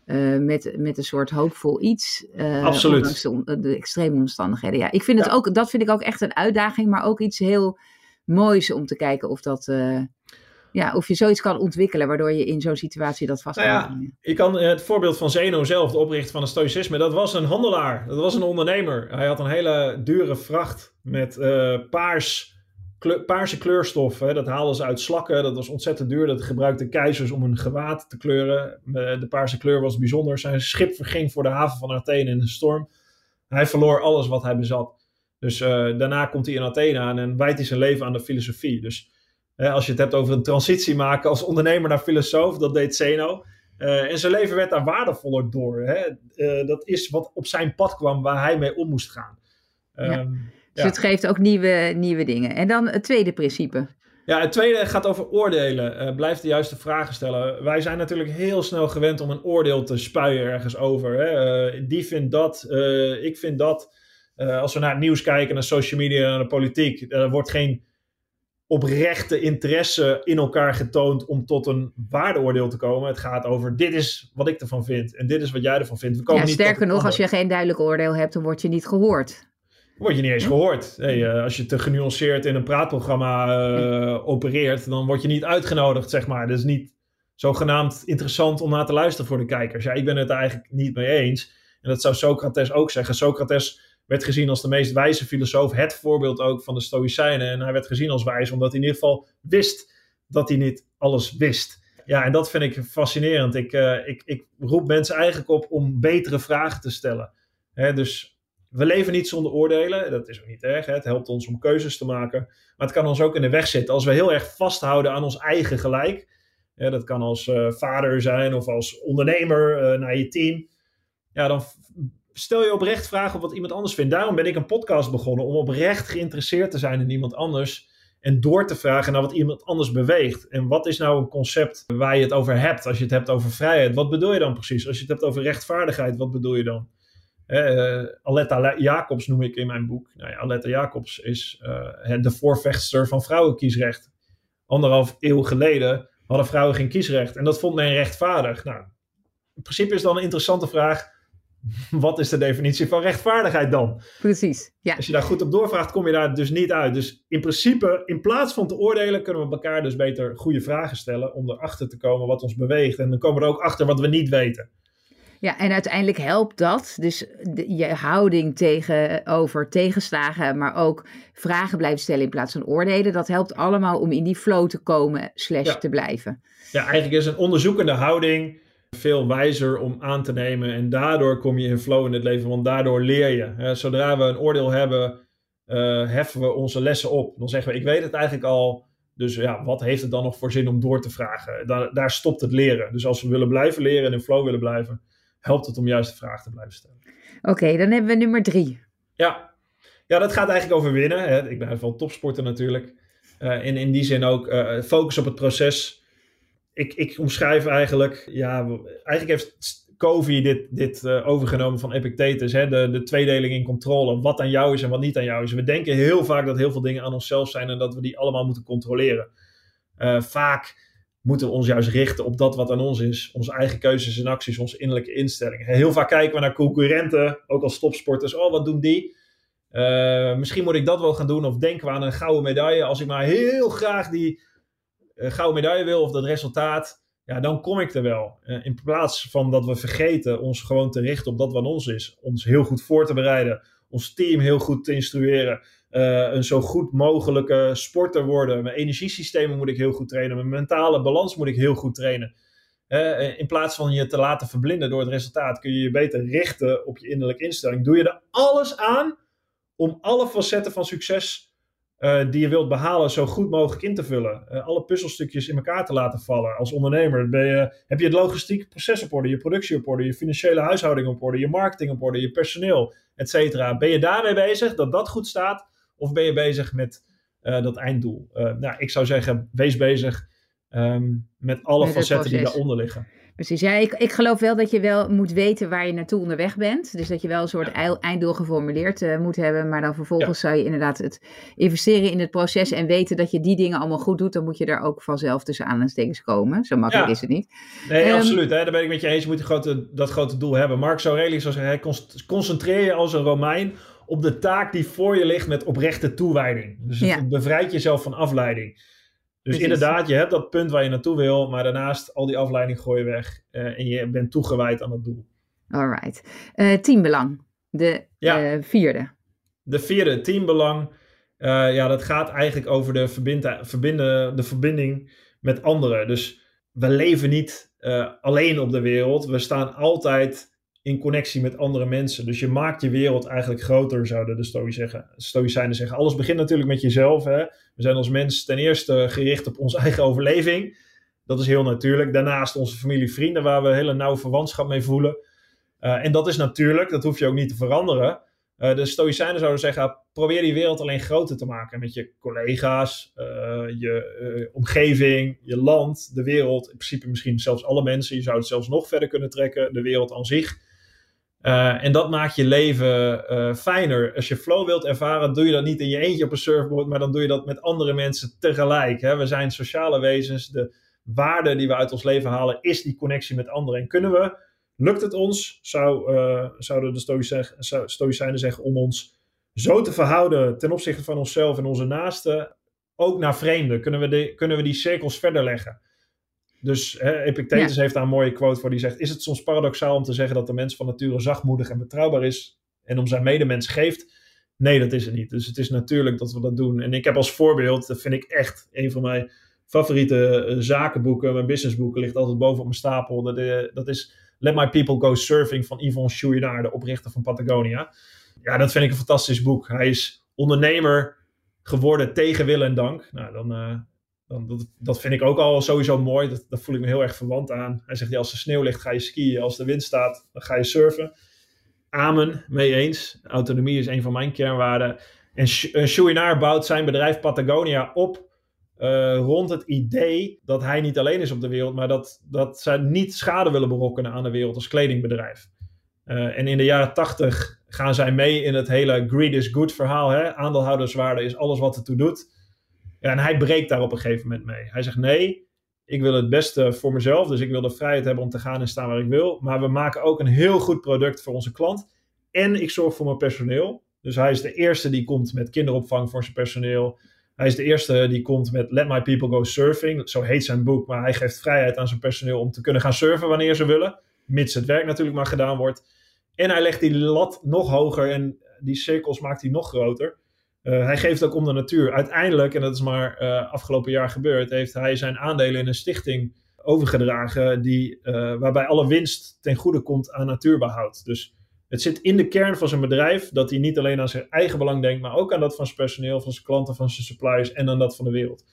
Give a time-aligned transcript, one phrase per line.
[0.06, 2.26] uh, met, met een soort hoopvol iets.
[2.62, 3.22] Absoluut.
[3.22, 4.78] De, de, extreme omstandigheden.
[4.78, 7.38] Ja, ik vind het ook, dat vind ik ook echt een uitdaging, maar ook iets
[7.38, 7.78] heel
[8.24, 9.72] moois om te kijken of dat.
[10.76, 13.68] Uh, ja, of je zoiets kan ontwikkelen waardoor je in zo'n situatie dat vast nou
[13.68, 17.34] ja, Je kan het voorbeeld van Zeno zelf, de oprichter van het stoïcisme, dat was
[17.34, 19.08] een handelaar, dat was een ondernemer.
[19.10, 21.38] Hij had een hele dure vracht met
[21.90, 22.56] paars
[23.26, 25.42] paarse kleurstof, hè, dat haalden ze uit slakken.
[25.42, 26.26] Dat was ontzettend duur.
[26.26, 28.80] Dat gebruikten keizers om een gewaad te kleuren.
[29.20, 30.38] De paarse kleur was bijzonder.
[30.38, 32.88] Zijn schip verging voor de haven van Athene in een storm.
[33.48, 35.06] Hij verloor alles wat hij bezat.
[35.38, 35.68] Dus uh,
[35.98, 38.80] daarna komt hij in Athene aan en wijdt hij zijn leven aan de filosofie.
[38.80, 39.10] Dus
[39.56, 43.44] als je het hebt over een transitie maken als ondernemer naar filosoof, dat deed Zeno.
[43.78, 45.80] Uh, en zijn leven werd daar waardevoller door.
[45.80, 46.06] Hè.
[46.34, 49.38] Uh, dat is wat op zijn pad kwam waar hij mee om moest gaan.
[49.94, 50.32] Ehm,
[50.72, 52.54] dus het geeft ook nieuwe, nieuwe dingen.
[52.54, 53.86] En dan het tweede principe.
[54.24, 56.02] Ja, het tweede gaat over oordelen.
[56.02, 57.64] Uh, blijf de juiste vragen stellen.
[57.64, 61.18] Wij zijn natuurlijk heel snel gewend om een oordeel te spuien ergens over.
[61.18, 61.86] Hè?
[61.86, 62.66] Die vindt dat,
[63.22, 63.94] ik vind dat.
[64.36, 67.85] als we naar het nieuws kijken, naar social media, naar de politiek, er wordt geen
[68.66, 73.08] oprechte interesse in elkaar getoond om tot een waardeoordeel te komen.
[73.08, 75.98] Het gaat over dit is wat ik ervan vind en dit is wat jij ervan
[75.98, 76.16] vindt.
[76.16, 78.86] We komen ja, sterker nog, als je geen duidelijk oordeel hebt, dan word je niet
[78.86, 79.46] gehoord
[79.96, 80.94] word je niet eens gehoord.
[80.96, 83.46] Hey, uh, als je te genuanceerd in een praatprogramma
[83.78, 86.46] uh, opereert, dan word je niet uitgenodigd, zeg maar.
[86.46, 86.94] Dat is niet
[87.34, 89.84] zogenaamd interessant om naar te luisteren voor de kijkers.
[89.84, 91.52] Ja, ik ben het er eigenlijk niet mee eens.
[91.80, 93.14] En dat zou Socrates ook zeggen.
[93.14, 97.50] Socrates werd gezien als de meest wijze filosoof, het voorbeeld ook van de Stoïcijnen.
[97.50, 99.94] En hij werd gezien als wijs omdat hij in ieder geval wist
[100.28, 101.84] dat hij niet alles wist.
[102.04, 103.54] Ja, en dat vind ik fascinerend.
[103.54, 107.32] Ik, uh, ik, ik roep mensen eigenlijk op om betere vragen te stellen.
[107.74, 110.10] Hè, dus we leven niet zonder oordelen.
[110.10, 110.86] Dat is ook niet erg.
[110.86, 110.92] Hè?
[110.92, 112.40] Het helpt ons om keuzes te maken.
[112.76, 113.94] Maar het kan ons ook in de weg zitten.
[113.94, 116.28] Als we heel erg vasthouden aan ons eigen gelijk.
[116.74, 120.68] dat kan als uh, vader zijn of als ondernemer uh, naar je team.
[121.32, 121.62] Ja, dan
[122.38, 124.10] stel je oprecht vragen wat iemand anders vindt.
[124.10, 125.44] Daarom ben ik een podcast begonnen.
[125.44, 127.88] Om oprecht geïnteresseerd te zijn in iemand anders.
[128.20, 130.48] En door te vragen naar wat iemand anders beweegt.
[130.48, 132.86] En wat is nou een concept waar je het over hebt?
[132.86, 134.86] Als je het hebt over vrijheid, wat bedoel je dan precies?
[134.86, 136.88] Als je het hebt over rechtvaardigheid, wat bedoel je dan?
[137.46, 140.10] Uh, Aletta Jacobs noem ik in mijn boek.
[140.14, 144.10] Nou ja, Aletta Jacobs is uh, de voorvechtster van vrouwenkiesrecht.
[144.66, 147.36] Anderhalf eeuw geleden hadden vrouwen geen kiesrecht.
[147.36, 148.64] En dat vond men rechtvaardig.
[148.64, 148.84] Nou,
[149.54, 151.14] in principe is dan een interessante vraag.
[151.90, 154.00] Wat is de definitie van rechtvaardigheid dan?
[154.20, 154.70] Precies.
[154.80, 154.96] Ja.
[154.96, 156.94] Als je daar goed op doorvraagt, kom je daar dus niet uit.
[156.94, 160.96] Dus in principe, in plaats van te oordelen, kunnen we elkaar dus beter goede vragen
[160.96, 161.34] stellen.
[161.34, 162.98] Om erachter te komen wat ons beweegt.
[162.98, 164.70] En dan komen we er ook achter wat we niet weten.
[165.40, 166.96] Ja, en uiteindelijk helpt dat.
[167.00, 167.26] Dus
[167.66, 173.12] je houding tegenover tegenslagen, maar ook vragen blijven stellen in plaats van oordelen.
[173.12, 176.42] Dat helpt allemaal om in die flow te komen, slash te blijven.
[176.72, 178.60] Ja, eigenlijk is een onderzoekende houding
[178.96, 180.72] veel wijzer om aan te nemen.
[180.72, 183.74] En daardoor kom je in flow in het leven, want daardoor leer je.
[183.74, 185.20] Zodra we een oordeel hebben,
[185.66, 187.38] uh, heffen we onze lessen op.
[187.38, 188.86] Dan zeggen we, ik weet het eigenlijk al.
[189.14, 191.66] Dus ja, wat heeft het dan nog voor zin om door te vragen?
[191.66, 192.92] Daar, daar stopt het leren.
[192.92, 195.00] Dus als we willen blijven leren en in flow willen blijven,
[195.40, 196.98] helpt het om juist de vraag te blijven stellen.
[197.42, 198.80] Oké, dan hebben we nummer drie.
[199.14, 199.50] Ja.
[200.06, 201.28] ja, dat gaat eigenlijk over winnen.
[201.28, 201.50] Hè.
[201.50, 202.94] Ik ben van topsporter natuurlijk.
[203.38, 206.04] Uh, en in die zin ook uh, focus op het proces.
[206.76, 208.66] Ik, ik omschrijf eigenlijk, ja,
[209.04, 209.56] eigenlijk heeft
[209.96, 212.52] Covey dit, dit uh, overgenomen van Epictetus.
[212.52, 212.68] Hè?
[212.68, 214.20] De, de tweedeling in controle.
[214.20, 215.52] Wat aan jou is en wat niet aan jou is.
[215.52, 218.18] We denken heel vaak dat heel veel dingen aan onszelf zijn en dat we die
[218.18, 219.28] allemaal moeten controleren.
[220.18, 220.74] vaak
[221.26, 223.30] moeten we ons juist richten op dat wat aan ons is.
[223.32, 225.66] Onze eigen keuzes en acties, onze innerlijke instellingen.
[225.66, 228.34] Heel vaak kijken we naar concurrenten, ook als topsporters.
[228.34, 229.16] Oh, wat doen die?
[229.72, 231.44] Uh, misschien moet ik dat wel gaan doen.
[231.44, 232.84] Of denken we aan een gouden medaille.
[232.84, 234.40] Als ik maar heel graag die
[235.16, 237.04] gouden medaille wil of dat resultaat.
[237.24, 238.38] Ja, dan kom ik er wel.
[238.44, 241.86] Uh, in plaats van dat we vergeten ons gewoon te richten op dat wat ons
[241.86, 242.16] is.
[242.20, 243.60] Ons heel goed voor te bereiden.
[243.88, 245.60] Ons team heel goed te instrueren.
[245.90, 248.62] Uh, een zo goed mogelijke sporter worden.
[248.62, 250.36] Mijn energiesystemen moet ik heel goed trainen.
[250.36, 252.34] Mijn mentale balans moet ik heel goed trainen.
[253.36, 256.86] In plaats van je te laten verblinden door het resultaat, kun je je beter richten
[256.86, 257.84] op je innerlijke instelling.
[257.84, 259.18] Doe je er alles aan
[259.76, 261.45] om alle facetten van succes
[261.98, 264.64] uh, die je wilt behalen zo goed mogelijk in te vullen.
[264.64, 266.56] alle puzzelstukjes in elkaar te laten vallen.
[266.56, 270.04] Als ondernemer ben je, heb je het logistieke proces op orde, je productie op orde,
[270.04, 273.76] je financiële huishouding op orde, je marketing op orde, je personeel, et cetera.
[273.76, 275.68] Ben je daarmee bezig dat dat goed staat?
[275.96, 277.04] Of ben je bezig met
[277.42, 278.28] uh, dat einddoel?
[278.32, 280.28] Nou, ik zou zeggen, wees bezig
[280.70, 283.06] um, met alle met facetten die daaronder liggen.
[283.36, 286.56] Precies, ja, ik, ik geloof wel dat je wel moet weten waar je naartoe onderweg
[286.56, 286.96] bent.
[286.96, 287.96] Dus dat je wel een soort ja.
[288.00, 289.68] einddoel geformuleerd uh, moet hebben.
[289.68, 290.48] Maar dan vervolgens ja.
[290.48, 291.20] zou je inderdaad het
[291.54, 294.32] investeren in het proces en weten dat je die dingen allemaal goed doet.
[294.32, 296.64] Dan moet je daar ook vanzelf tussen aanhalingstekens komen.
[296.64, 297.14] Zo makkelijk ja.
[297.14, 297.48] is het niet.
[297.88, 298.50] Nee, um, absoluut.
[298.50, 298.62] Hè?
[298.62, 299.22] Daar ben ik met je eens.
[299.22, 300.78] Je moet grote, dat grote doel hebben.
[300.78, 301.94] Marcus Aurelius zou zeggen,
[302.26, 303.74] concentreer je als een Romein
[304.06, 306.76] op de taak die voor je ligt met oprechte toewijding.
[306.80, 308.94] Dus het bevrijdt jezelf van afleiding.
[309.46, 309.72] Dus Precies.
[309.74, 312.98] inderdaad, je hebt dat punt waar je naartoe wil, maar daarnaast al die afleiding gooi
[312.98, 315.26] je weg uh, en je bent toegewijd aan het doel.
[315.68, 316.22] Alright.
[316.56, 318.54] Uh, teambelang, de ja.
[318.54, 319.10] uh, vierde.
[319.62, 320.88] De vierde, teambelang.
[321.38, 326.06] ja, dat gaat eigenlijk over de, verbinden, de verbinding met anderen.
[326.06, 326.40] Dus
[326.72, 327.74] we leven niet
[328.20, 329.24] alleen op de wereld.
[329.24, 332.26] We staan altijd in connectie met andere mensen.
[332.26, 334.70] Dus je maakt je wereld eigenlijk groter, zouden de
[335.16, 335.96] Stoïcijnen zeggen.
[335.96, 337.24] Alles begint natuurlijk met jezelf.
[337.24, 337.44] Hè?
[337.76, 340.78] We zijn als mens ten eerste gericht op onze eigen overleving.
[341.24, 342.12] Dat is heel natuurlijk.
[342.12, 345.16] Daarnaast onze familie, vrienden, waar we hele nauwe verwantschap mee voelen.
[345.80, 348.20] Uh, en dat is natuurlijk, dat hoef je ook niet te veranderen.
[348.56, 353.12] de Stoïcijnen zouden zeggen: probeer die wereld alleen groter te maken met je collega's,
[353.78, 356.70] je omgeving, je land, de wereld.
[356.70, 358.16] In principe misschien zelfs alle mensen.
[358.16, 360.58] Je zou het zelfs nog verder kunnen trekken, de wereld aan zich.
[361.42, 364.14] Uh, en dat maakt je leven uh, fijner.
[364.14, 366.86] Als je flow wilt ervaren, doe je dat niet in je eentje op een surfboard,
[366.86, 369.00] maar dan doe je dat met andere mensen tegelijk.
[369.00, 369.16] Hè?
[369.16, 370.48] We zijn sociale wezens.
[370.48, 373.80] De waarde die we uit ons leven halen is die connectie met anderen.
[373.80, 374.36] En kunnen we,
[374.76, 379.18] lukt het ons, zou, uh, zouden de Stoïcijnen zeggen, om ons
[379.54, 382.56] zo te verhouden ten opzichte van onszelf en onze naasten,
[382.96, 383.80] ook naar vreemden?
[383.80, 385.80] Kunnen we, kunnen we die cirkels verder leggen?
[386.60, 389.96] Dus hè, Epictetus heeft daar een mooie quote voor die zegt: Is het soms paradoxaal
[389.96, 393.22] om te zeggen dat de mens van nature zachtmoedig en betrouwbaar is en om zijn
[393.22, 394.14] medemens geeft?
[394.56, 395.30] Nee, dat is het niet.
[395.30, 396.80] Dus het is natuurlijk dat we dat doen.
[396.80, 399.30] En ik heb als voorbeeld, dat vind ik echt een van mijn
[399.66, 403.22] favoriete eh, zakenboeken, mijn businessboeken ligt altijd boven op mijn stapel.
[403.22, 407.22] Dat, uh, dat is Let My People Go Surfing van Yvon Chouinard, de oprichter van
[407.22, 407.94] Patagonia.
[408.42, 409.68] Ja, dat vind ik een fantastisch boek.
[409.68, 411.16] Hij is ondernemer
[411.62, 413.08] geworden tegen wil en dank.
[413.12, 413.74] Nou, dan, uh,
[414.28, 416.28] dan, dat, dat vind ik ook al sowieso mooi.
[416.28, 417.82] Dat, dat voel ik me heel erg verwant aan.
[417.86, 419.42] Hij zegt, ja, als er sneeuw ligt ga je skiën.
[419.42, 421.12] Als de wind staat, dan ga je surfen.
[421.90, 423.20] Amen, mee eens.
[423.22, 424.98] Autonomie is een van mijn kernwaarden.
[425.34, 425.46] En
[425.86, 428.26] Chouinard bouwt zijn bedrijf Patagonia op
[428.78, 432.60] uh, rond het idee dat hij niet alleen is op de wereld, maar dat, dat
[432.60, 435.48] zij niet schade willen berokkenen aan de wereld als kledingbedrijf.
[436.06, 439.72] Uh, en in de jaren tachtig gaan zij mee in het hele greed is good
[439.72, 440.10] verhaal.
[440.10, 440.34] Hè?
[440.34, 442.30] Aandeelhouderswaarde is alles wat ertoe doet.
[443.00, 444.64] Ja, en hij breekt daar op een gegeven moment mee.
[444.64, 445.48] Hij zegt: Nee,
[445.84, 447.28] ik wil het beste voor mezelf.
[447.28, 449.38] Dus ik wil de vrijheid hebben om te gaan en staan waar ik wil.
[449.42, 451.94] Maar we maken ook een heel goed product voor onze klant.
[452.30, 453.82] En ik zorg voor mijn personeel.
[454.00, 456.98] Dus hij is de eerste die komt met kinderopvang voor zijn personeel.
[457.34, 460.08] Hij is de eerste die komt met Let My People Go Surfing.
[460.08, 460.86] Zo heet zijn boek.
[460.86, 464.00] Maar hij geeft vrijheid aan zijn personeel om te kunnen gaan surfen wanneer ze willen.
[464.24, 465.84] Mits het werk natuurlijk maar gedaan wordt.
[466.34, 470.18] En hij legt die lat nog hoger en die cirkels maakt hij nog groter.
[470.66, 471.92] Uh, hij geeft ook om de natuur.
[471.92, 475.74] Uiteindelijk, en dat is maar uh, afgelopen jaar gebeurd, heeft hij zijn aandelen in een
[475.74, 481.04] stichting overgedragen die, uh, waarbij alle winst ten goede komt aan natuurbehoud.
[481.04, 481.34] Dus
[481.68, 484.58] het zit in de kern van zijn bedrijf dat hij niet alleen aan zijn eigen
[484.58, 487.52] belang denkt, maar ook aan dat van zijn personeel, van zijn klanten, van zijn suppliers
[487.52, 488.44] en aan dat van de wereld.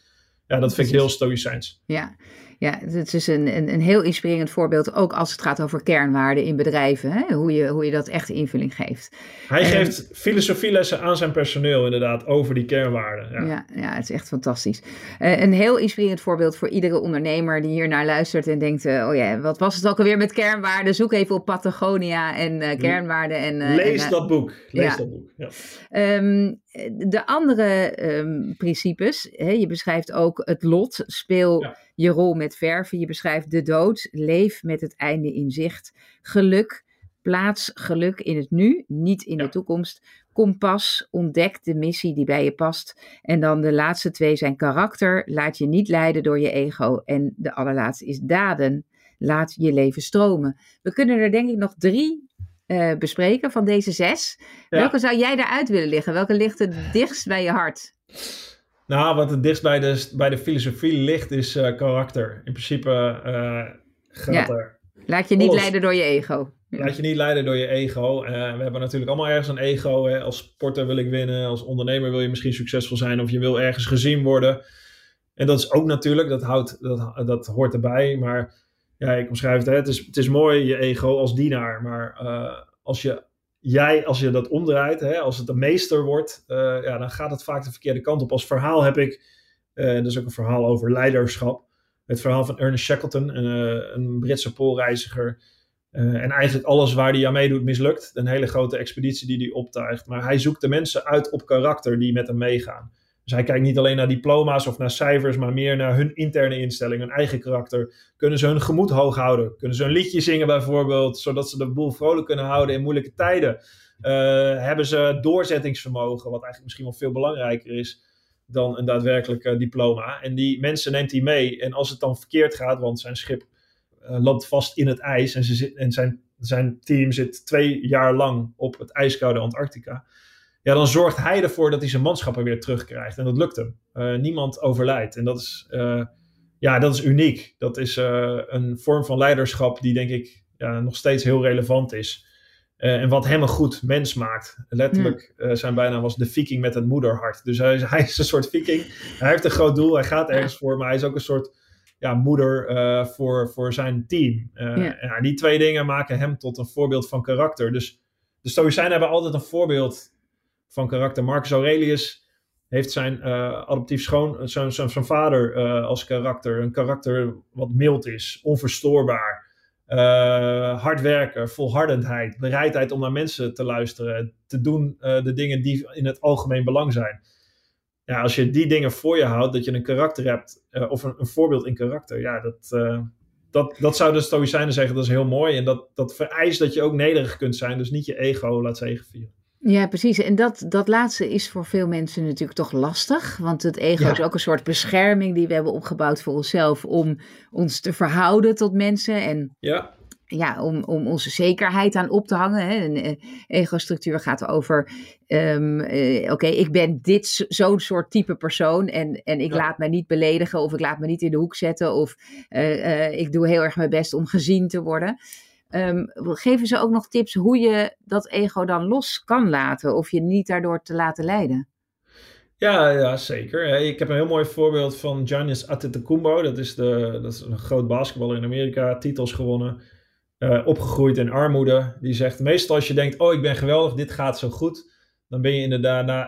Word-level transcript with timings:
Ja, 0.47 0.59
dat 0.59 0.75
vind 0.75 0.87
ik 0.87 0.93
heel 0.93 1.09
stoïcijns. 1.09 1.83
Ja, 1.85 2.15
ja, 2.57 2.79
het 2.85 3.13
is 3.13 3.27
een, 3.27 3.55
een, 3.55 3.73
een, 3.73 3.81
heel 3.81 4.01
inspirerend 4.01 4.49
voorbeeld, 4.49 4.93
ook 4.93 5.13
als 5.13 5.31
het 5.31 5.41
gaat 5.41 5.61
over 5.61 5.83
kernwaarden 5.83 6.43
in 6.43 6.55
bedrijven. 6.55 7.11
Hè? 7.11 7.35
Hoe, 7.35 7.51
je, 7.51 7.67
hoe 7.67 7.85
je 7.85 7.91
dat 7.91 8.07
echt 8.07 8.29
invulling 8.29 8.75
geeft. 8.75 9.15
Hij 9.47 9.65
geeft 9.65 10.09
filosofielessen 10.13 11.01
aan 11.01 11.17
zijn 11.17 11.31
personeel 11.31 11.85
inderdaad 11.85 12.25
over 12.25 12.53
die 12.53 12.65
kernwaarden. 12.65 13.31
Ja, 13.31 13.45
ja, 13.45 13.65
ja 13.75 13.93
het 13.93 14.03
is 14.03 14.09
echt 14.09 14.27
fantastisch. 14.27 14.81
Uh, 15.19 15.41
een 15.41 15.53
heel 15.53 15.77
inspirerend 15.77 16.21
voorbeeld 16.21 16.57
voor 16.57 16.69
iedere 16.69 16.99
ondernemer 16.99 17.61
die 17.61 17.71
hier 17.71 17.87
naar 17.87 18.05
luistert 18.05 18.47
en 18.47 18.59
denkt, 18.59 18.85
uh, 18.85 19.07
oh 19.07 19.15
ja, 19.15 19.39
wat 19.39 19.57
was 19.57 19.75
het 19.75 19.87
ook 19.87 19.97
alweer 19.97 20.17
met 20.17 20.33
kernwaarden? 20.33 20.95
Zoek 20.95 21.13
even 21.13 21.35
op 21.35 21.45
Patagonia 21.45 22.35
en 22.35 22.61
uh, 22.61 22.77
kernwaarden. 22.77 23.37
En, 23.37 23.75
Lees 23.75 24.09
dat 24.09 24.27
boek, 24.27 24.53
lees 24.71 24.85
ja. 24.85 24.95
dat 24.97 25.09
boek. 25.09 25.31
Ja. 25.37 25.49
Um, 26.17 26.61
de 27.09 27.25
andere 27.25 27.93
um, 28.17 28.55
principes, 28.57 29.27
hè, 29.31 29.49
je 29.49 29.67
beschrijft 29.67 30.11
ook 30.11 30.41
het 30.45 30.63
lot, 30.63 31.03
speel 31.05 31.61
ja. 31.61 31.77
Je 31.95 32.09
rol 32.09 32.33
met 32.33 32.55
verven, 32.55 32.99
je 32.99 33.05
beschrijft 33.05 33.51
de 33.51 33.61
dood, 33.61 34.07
leef 34.11 34.63
met 34.63 34.81
het 34.81 34.95
einde 34.95 35.33
in 35.33 35.51
zicht, 35.51 35.93
geluk, 36.21 36.83
plaats 37.21 37.71
geluk 37.73 38.19
in 38.19 38.37
het 38.37 38.51
nu, 38.51 38.83
niet 38.87 39.23
in 39.23 39.37
de 39.37 39.49
toekomst, 39.49 40.01
kompas, 40.31 41.07
ontdek 41.11 41.63
de 41.63 41.75
missie 41.75 42.15
die 42.15 42.25
bij 42.25 42.43
je 42.43 42.51
past 42.51 43.01
en 43.21 43.39
dan 43.39 43.61
de 43.61 43.73
laatste 43.73 44.11
twee 44.11 44.35
zijn 44.35 44.55
karakter, 44.55 45.23
laat 45.25 45.57
je 45.57 45.67
niet 45.67 45.87
leiden 45.87 46.23
door 46.23 46.39
je 46.39 46.51
ego 46.51 47.01
en 47.05 47.33
de 47.37 47.53
allerlaatste 47.55 48.05
is 48.05 48.19
daden, 48.19 48.85
laat 49.17 49.53
je 49.57 49.73
leven 49.73 50.01
stromen. 50.01 50.59
We 50.81 50.93
kunnen 50.93 51.19
er 51.19 51.31
denk 51.31 51.49
ik 51.49 51.57
nog 51.57 51.75
drie 51.77 52.27
uh, 52.67 52.95
bespreken 52.97 53.51
van 53.51 53.65
deze 53.65 53.91
zes. 53.91 54.39
Ja. 54.39 54.79
Welke 54.79 54.99
zou 54.99 55.17
jij 55.17 55.35
daaruit 55.35 55.69
willen 55.69 55.87
liggen? 55.87 56.13
Welke 56.13 56.33
ligt 56.33 56.59
het 56.59 56.75
dichtst 56.91 57.27
bij 57.27 57.43
je 57.43 57.51
hart? 57.51 57.93
Nou, 58.87 59.15
wat 59.15 59.29
het 59.29 59.43
dichtst 59.43 59.63
bij 59.63 59.79
de, 59.79 60.09
bij 60.15 60.29
de 60.29 60.37
filosofie 60.37 60.97
ligt 60.97 61.31
is 61.31 61.55
uh, 61.55 61.75
karakter. 61.75 62.41
In 62.45 62.51
principe 62.51 62.89
uh, 63.25 63.61
gaat 64.07 64.33
ja. 64.33 64.47
er... 64.47 64.79
Laat 65.05 65.29
je 65.29 65.35
niet 65.35 65.49
alles. 65.49 65.61
leiden 65.61 65.81
door 65.81 65.95
je 65.95 66.03
ego. 66.03 66.51
Laat 66.69 66.95
je 66.95 67.01
niet 67.01 67.15
leiden 67.15 67.45
door 67.45 67.55
je 67.55 67.67
ego. 67.67 68.21
we 68.21 68.31
hebben 68.31 68.81
natuurlijk 68.81 69.11
allemaal 69.11 69.29
ergens 69.29 69.47
een 69.47 69.57
ego. 69.57 70.05
Hè? 70.07 70.21
Als 70.21 70.37
sporter 70.37 70.87
wil 70.87 70.97
ik 70.97 71.09
winnen. 71.09 71.47
Als 71.47 71.63
ondernemer 71.63 72.11
wil 72.11 72.21
je 72.21 72.29
misschien 72.29 72.53
succesvol 72.53 72.97
zijn. 72.97 73.21
Of 73.21 73.29
je 73.29 73.39
wil 73.39 73.61
ergens 73.61 73.85
gezien 73.85 74.23
worden. 74.23 74.61
En 75.33 75.47
dat 75.47 75.59
is 75.59 75.71
ook 75.71 75.85
natuurlijk, 75.85 76.29
dat, 76.29 76.41
houdt, 76.41 76.77
dat, 76.81 77.27
dat 77.27 77.45
hoort 77.45 77.73
erbij. 77.73 78.17
Maar 78.17 78.53
ja, 78.97 79.13
ik 79.13 79.29
omschrijf 79.29 79.57
het, 79.57 79.65
hè, 79.65 79.75
het, 79.75 79.87
is, 79.87 80.05
het 80.05 80.17
is 80.17 80.29
mooi 80.29 80.65
je 80.65 80.77
ego 80.77 81.17
als 81.17 81.35
dienaar, 81.35 81.81
maar 81.81 82.19
uh, 82.23 82.59
als 82.83 83.01
je 83.01 83.23
jij, 83.63 84.05
als 84.05 84.19
je 84.19 84.31
dat 84.31 84.47
omdraait, 84.47 84.99
hè, 84.99 85.19
als 85.19 85.37
het 85.37 85.49
een 85.49 85.59
meester 85.59 86.03
wordt, 86.03 86.43
uh, 86.47 86.57
ja, 86.83 86.97
dan 86.97 87.09
gaat 87.09 87.31
het 87.31 87.43
vaak 87.43 87.63
de 87.63 87.71
verkeerde 87.71 88.01
kant 88.01 88.21
op. 88.21 88.31
Als 88.31 88.45
verhaal 88.45 88.83
heb 88.83 88.97
ik, 88.97 89.21
uh, 89.73 89.93
dat 89.93 90.05
is 90.05 90.17
ook 90.17 90.25
een 90.25 90.31
verhaal 90.31 90.65
over 90.65 90.91
leiderschap, 90.91 91.65
het 92.05 92.21
verhaal 92.21 92.45
van 92.45 92.59
Ernest 92.59 92.83
Shackleton, 92.83 93.37
een, 93.37 93.45
een 93.95 94.19
Britse 94.19 94.53
poolreiziger. 94.53 95.37
en 95.91 96.31
eigenlijk 96.31 96.65
alles 96.65 96.93
waar 96.93 97.13
hij 97.13 97.27
aan 97.27 97.33
meedoet 97.33 97.63
mislukt. 97.63 98.11
Een 98.13 98.27
hele 98.27 98.47
grote 98.47 98.77
expeditie 98.77 99.27
die 99.27 99.37
hij 99.37 99.51
optuigt. 99.51 100.07
Maar 100.07 100.23
hij 100.23 100.39
zoekt 100.39 100.61
de 100.61 100.67
mensen 100.67 101.05
uit 101.05 101.31
op 101.31 101.45
karakter 101.45 101.99
die 101.99 102.13
met 102.13 102.27
hem 102.27 102.37
meegaan. 102.37 102.91
Dus 103.23 103.33
hij 103.33 103.43
kijkt 103.43 103.61
niet 103.61 103.77
alleen 103.77 103.95
naar 103.95 104.07
diploma's 104.07 104.67
of 104.67 104.77
naar 104.77 104.91
cijfers, 104.91 105.37
maar 105.37 105.53
meer 105.53 105.75
naar 105.75 105.95
hun 105.95 106.15
interne 106.15 106.59
instelling, 106.59 107.01
hun 107.01 107.09
eigen 107.09 107.39
karakter. 107.39 107.93
Kunnen 108.17 108.39
ze 108.39 108.47
hun 108.47 108.61
gemoed 108.61 108.89
hoog 108.89 109.15
houden? 109.15 109.57
Kunnen 109.57 109.77
ze 109.77 109.83
een 109.83 109.91
liedje 109.91 110.21
zingen 110.21 110.47
bijvoorbeeld, 110.47 111.17
zodat 111.17 111.49
ze 111.49 111.57
de 111.57 111.71
boel 111.71 111.91
vrolijk 111.91 112.25
kunnen 112.25 112.45
houden 112.45 112.75
in 112.75 112.81
moeilijke 112.81 113.13
tijden? 113.13 113.57
Uh, 114.01 114.11
hebben 114.63 114.85
ze 114.85 115.17
doorzettingsvermogen, 115.21 116.31
wat 116.31 116.43
eigenlijk 116.43 116.63
misschien 116.63 116.85
wel 116.85 116.93
veel 116.93 117.11
belangrijker 117.11 117.77
is 117.77 118.03
dan 118.45 118.77
een 118.77 118.85
daadwerkelijk 118.85 119.43
uh, 119.43 119.57
diploma. 119.57 120.21
En 120.21 120.35
die 120.35 120.59
mensen 120.59 120.91
neemt 120.91 121.11
hij 121.11 121.21
mee. 121.21 121.61
En 121.61 121.73
als 121.73 121.89
het 121.89 121.99
dan 121.99 122.17
verkeerd 122.17 122.55
gaat, 122.55 122.79
want 122.79 122.99
zijn 122.99 123.15
schip 123.15 123.43
uh, 124.03 124.23
loopt 124.23 124.47
vast 124.47 124.77
in 124.77 124.87
het 124.87 124.99
ijs 124.99 125.35
en, 125.35 125.43
ze 125.43 125.55
zit, 125.55 125.75
en 125.75 125.91
zijn, 125.91 126.21
zijn 126.39 126.79
team 126.79 127.11
zit 127.11 127.45
twee 127.45 127.87
jaar 127.87 128.15
lang 128.15 128.53
op 128.55 128.79
het 128.79 128.91
ijskoude 128.91 129.39
Antarctica 129.39 130.05
ja, 130.63 130.73
dan 130.73 130.87
zorgt 130.87 131.17
hij 131.17 131.43
ervoor 131.43 131.71
dat 131.71 131.79
hij 131.79 131.89
zijn 131.89 132.01
manschappen 132.01 132.43
weer 132.43 132.59
terugkrijgt. 132.59 133.17
En 133.17 133.25
dat 133.25 133.37
lukt 133.37 133.55
hem. 133.55 133.77
Uh, 133.93 134.15
niemand 134.15 134.61
overlijdt. 134.61 135.15
En 135.15 135.23
dat 135.23 135.39
is, 135.39 135.67
uh, 135.69 136.05
ja, 136.59 136.79
dat 136.79 136.93
is 136.93 137.03
uniek. 137.03 137.55
Dat 137.57 137.77
is 137.77 137.97
uh, 137.97 138.39
een 138.45 138.79
vorm 138.79 139.05
van 139.05 139.17
leiderschap 139.17 139.81
die 139.81 139.93
denk 139.93 140.09
ik 140.09 140.43
ja, 140.57 140.79
nog 140.79 140.95
steeds 140.95 141.23
heel 141.23 141.43
relevant 141.43 141.93
is. 141.93 142.25
en 142.77 143.09
wat 143.09 143.25
hem 143.25 143.41
een 143.41 143.47
goed 143.47 143.83
mens 143.83 144.13
maakt. 144.13 144.57
Letterlijk, 144.69 145.33
ja. 145.37 145.55
zijn 145.55 145.75
bijnaam 145.75 146.01
was 146.01 146.15
de 146.15 146.25
viking 146.25 146.61
met 146.61 146.73
het 146.73 146.85
moederhart. 146.85 147.43
Dus 147.43 147.57
hij 147.57 147.75
is, 147.75 147.83
hij 147.89 148.01
is 148.01 148.17
een 148.17 148.25
soort 148.25 148.49
viking. 148.49 148.83
Hij 149.19 149.29
heeft 149.29 149.45
een 149.45 149.51
groot 149.51 149.75
doel, 149.75 149.93
hij 149.93 150.03
gaat 150.03 150.29
ergens 150.29 150.57
voor, 150.57 150.77
maar 150.77 150.87
hij 150.87 150.95
is 150.95 151.03
ook 151.03 151.15
een 151.15 151.21
soort 151.21 151.61
ja, 151.99 152.13
moeder 152.13 152.67
voor, 153.07 153.49
voor 153.49 153.73
zijn 153.73 154.07
team. 154.07 154.51
Ja. 154.53 155.19
die 155.21 155.33
twee 155.33 155.57
dingen 155.57 155.85
maken 155.85 156.19
hem 156.19 156.37
tot 156.37 156.57
een 156.57 156.67
voorbeeld 156.67 157.09
van 157.09 157.21
karakter. 157.21 157.71
Dus 157.71 158.01
de 158.41 158.49
Stoïcijnen 158.49 158.91
hebben 158.91 159.09
altijd 159.09 159.33
een 159.33 159.41
voorbeeld 159.41 160.12
van 160.73 160.87
karakter. 160.87 161.23
Marcus 161.23 161.51
Aurelius 161.51 162.27
heeft 162.67 162.91
zijn 162.91 163.13
uh, 163.17 163.25
adoptief 163.61 164.01
schoon, 164.01 164.49
zijn, 164.49 164.71
zijn, 164.71 164.89
zijn 164.89 165.05
vader 165.05 165.57
uh, 165.57 165.85
als 165.85 166.05
karakter. 166.05 166.61
Een 166.61 166.71
karakter 166.71 167.35
wat 167.51 167.69
mild 167.69 168.07
is, 168.07 168.39
onverstoorbaar, 168.43 169.51
uh, 169.87 170.81
hard 170.81 171.01
werken, 171.01 171.49
volhardendheid, 171.49 172.37
bereidheid 172.37 172.91
om 172.91 172.99
naar 172.99 173.11
mensen 173.11 173.53
te 173.53 173.63
luisteren, 173.63 174.33
te 174.47 174.61
doen 174.61 174.95
de 174.99 175.33
dingen 175.33 175.61
die 175.61 175.93
in 175.93 176.05
het 176.05 176.21
algemeen 176.21 176.63
belang 176.63 176.93
zijn. 176.93 177.21
Ja, 178.05 178.21
als 178.21 178.35
je 178.35 178.49
die 178.49 178.67
dingen 178.67 178.91
voor 178.91 179.17
je 179.17 179.23
houdt, 179.23 179.53
dat 179.53 179.65
je 179.65 179.73
een 179.73 179.83
karakter 179.83 180.25
hebt, 180.25 180.63
of 180.89 181.03
een, 181.03 181.13
een, 181.17 181.27
voorbeeld 181.27 181.65
in 181.65 181.73
karakter, 181.73 182.19
ja, 182.19 182.41
dat, 182.41 182.69
dat, 183.51 183.77
dat 183.79 183.95
zouden 183.95 184.19
de 184.19 184.25
Stoïcijnen 184.25 184.73
zeggen, 184.73 184.95
dat 184.95 185.03
is 185.03 185.09
heel 185.09 185.25
mooi. 185.25 185.57
En 185.57 185.65
dat, 185.65 185.89
dat 185.93 186.15
vereist 186.15 186.59
dat 186.59 186.73
je 186.73 186.81
ook 186.81 186.93
nederig 186.93 187.37
kunt 187.37 187.55
zijn, 187.55 187.77
dus 187.77 187.91
niet 187.91 188.05
je 188.05 188.19
ego 188.19 188.61
laat 188.61 188.77
zegevieren. 188.77 189.42
Ja, 189.65 189.87
precies. 189.87 190.19
En 190.19 190.35
dat, 190.35 190.65
dat 190.67 190.87
laatste 190.87 191.33
is 191.33 191.49
voor 191.49 191.65
veel 191.65 191.87
mensen 191.87 192.25
natuurlijk 192.25 192.57
toch 192.57 192.71
lastig. 192.71 193.37
Want 193.37 193.63
het 193.63 193.77
ego 193.77 194.11
is 194.11 194.21
ook 194.21 194.33
een 194.33 194.39
soort 194.39 194.63
bescherming 194.63 195.35
die 195.35 195.47
we 195.47 195.53
hebben 195.53 195.73
opgebouwd 195.73 196.21
voor 196.21 196.33
onszelf 196.33 196.85
om 196.85 197.17
ons 197.51 197.79
te 197.79 197.93
verhouden 197.93 198.55
tot 198.55 198.73
mensen. 198.73 199.21
En 199.21 199.55
ja. 199.59 199.93
Ja, 200.25 200.63
om, 200.63 200.83
om 200.83 201.07
onze 201.07 201.29
zekerheid 201.29 201.95
aan 201.95 202.09
op 202.09 202.27
te 202.27 202.35
hangen. 202.35 202.67
Hè. 202.67 202.85
Een 202.85 202.95
eh, 202.95 203.15
ego-structuur 203.47 204.19
gaat 204.19 204.47
over: 204.47 204.91
um, 205.27 205.79
uh, 205.79 206.31
oké, 206.31 206.47
ik 206.47 206.71
ben 206.71 206.99
dit 207.01 207.45
zo'n 207.47 207.79
soort 207.79 208.11
type 208.11 208.35
persoon. 208.35 208.87
En, 208.87 209.21
en 209.23 209.39
ik 209.39 209.53
laat 209.53 209.77
mij 209.77 209.89
niet 209.89 210.07
beledigen, 210.07 210.59
of 210.59 210.73
ik 210.73 210.79
laat 210.79 210.99
me 210.99 211.07
niet 211.07 211.21
in 211.21 211.31
de 211.31 211.37
hoek 211.37 211.55
zetten. 211.55 211.93
Of 211.93 212.15
uh, 212.49 213.19
ik 213.19 213.31
doe 213.31 213.47
heel 213.47 213.63
erg 213.63 213.75
mijn 213.75 213.89
best 213.89 214.13
om 214.13 214.25
gezien 214.25 214.67
te 214.67 214.81
worden. 214.81 215.17
Um, 215.75 216.11
geven 216.15 216.67
ze 216.67 216.77
ook 216.77 216.91
nog 216.91 217.07
tips 217.07 217.33
hoe 217.33 217.57
je 217.57 217.95
dat 217.99 218.29
ego 218.29 218.65
dan 218.65 218.87
los 218.87 219.23
kan 219.23 219.49
laten 219.49 219.95
of 219.95 220.11
je 220.11 220.21
niet 220.21 220.47
daardoor 220.47 220.81
te 220.81 220.93
laten 220.93 221.25
leiden? 221.25 221.67
Ja, 222.57 222.89
ja, 222.89 223.17
zeker. 223.17 223.79
Ik 223.79 223.99
heb 223.99 224.09
een 224.09 224.15
heel 224.15 224.25
mooi 224.25 224.45
voorbeeld 224.45 224.97
van 224.97 225.27
Giannis 225.27 225.67
Antetokounmpo. 225.67 226.41
Dat 226.41 226.57
is, 226.57 226.75
de, 226.75 227.19
dat 227.21 227.33
is 227.33 227.41
een 227.41 227.57
groot 227.57 227.87
basketballer 227.87 228.37
in 228.37 228.43
Amerika, 228.43 228.97
titels 228.97 229.31
gewonnen, 229.31 229.81
uh, 230.39 230.67
opgegroeid 230.67 231.17
in 231.17 231.31
armoede. 231.31 231.97
Die 232.01 232.13
zegt, 232.13 232.39
meestal 232.39 232.75
als 232.75 232.87
je 232.87 232.93
denkt, 232.93 233.17
oh 233.17 233.33
ik 233.33 233.41
ben 233.41 233.55
geweldig, 233.55 233.93
dit 233.93 234.11
gaat 234.11 234.39
zo 234.39 234.49
goed, 234.49 234.91
dan 235.27 235.41
ben 235.41 235.55
je 235.55 235.61
in 235.61 235.69
de 235.69 235.79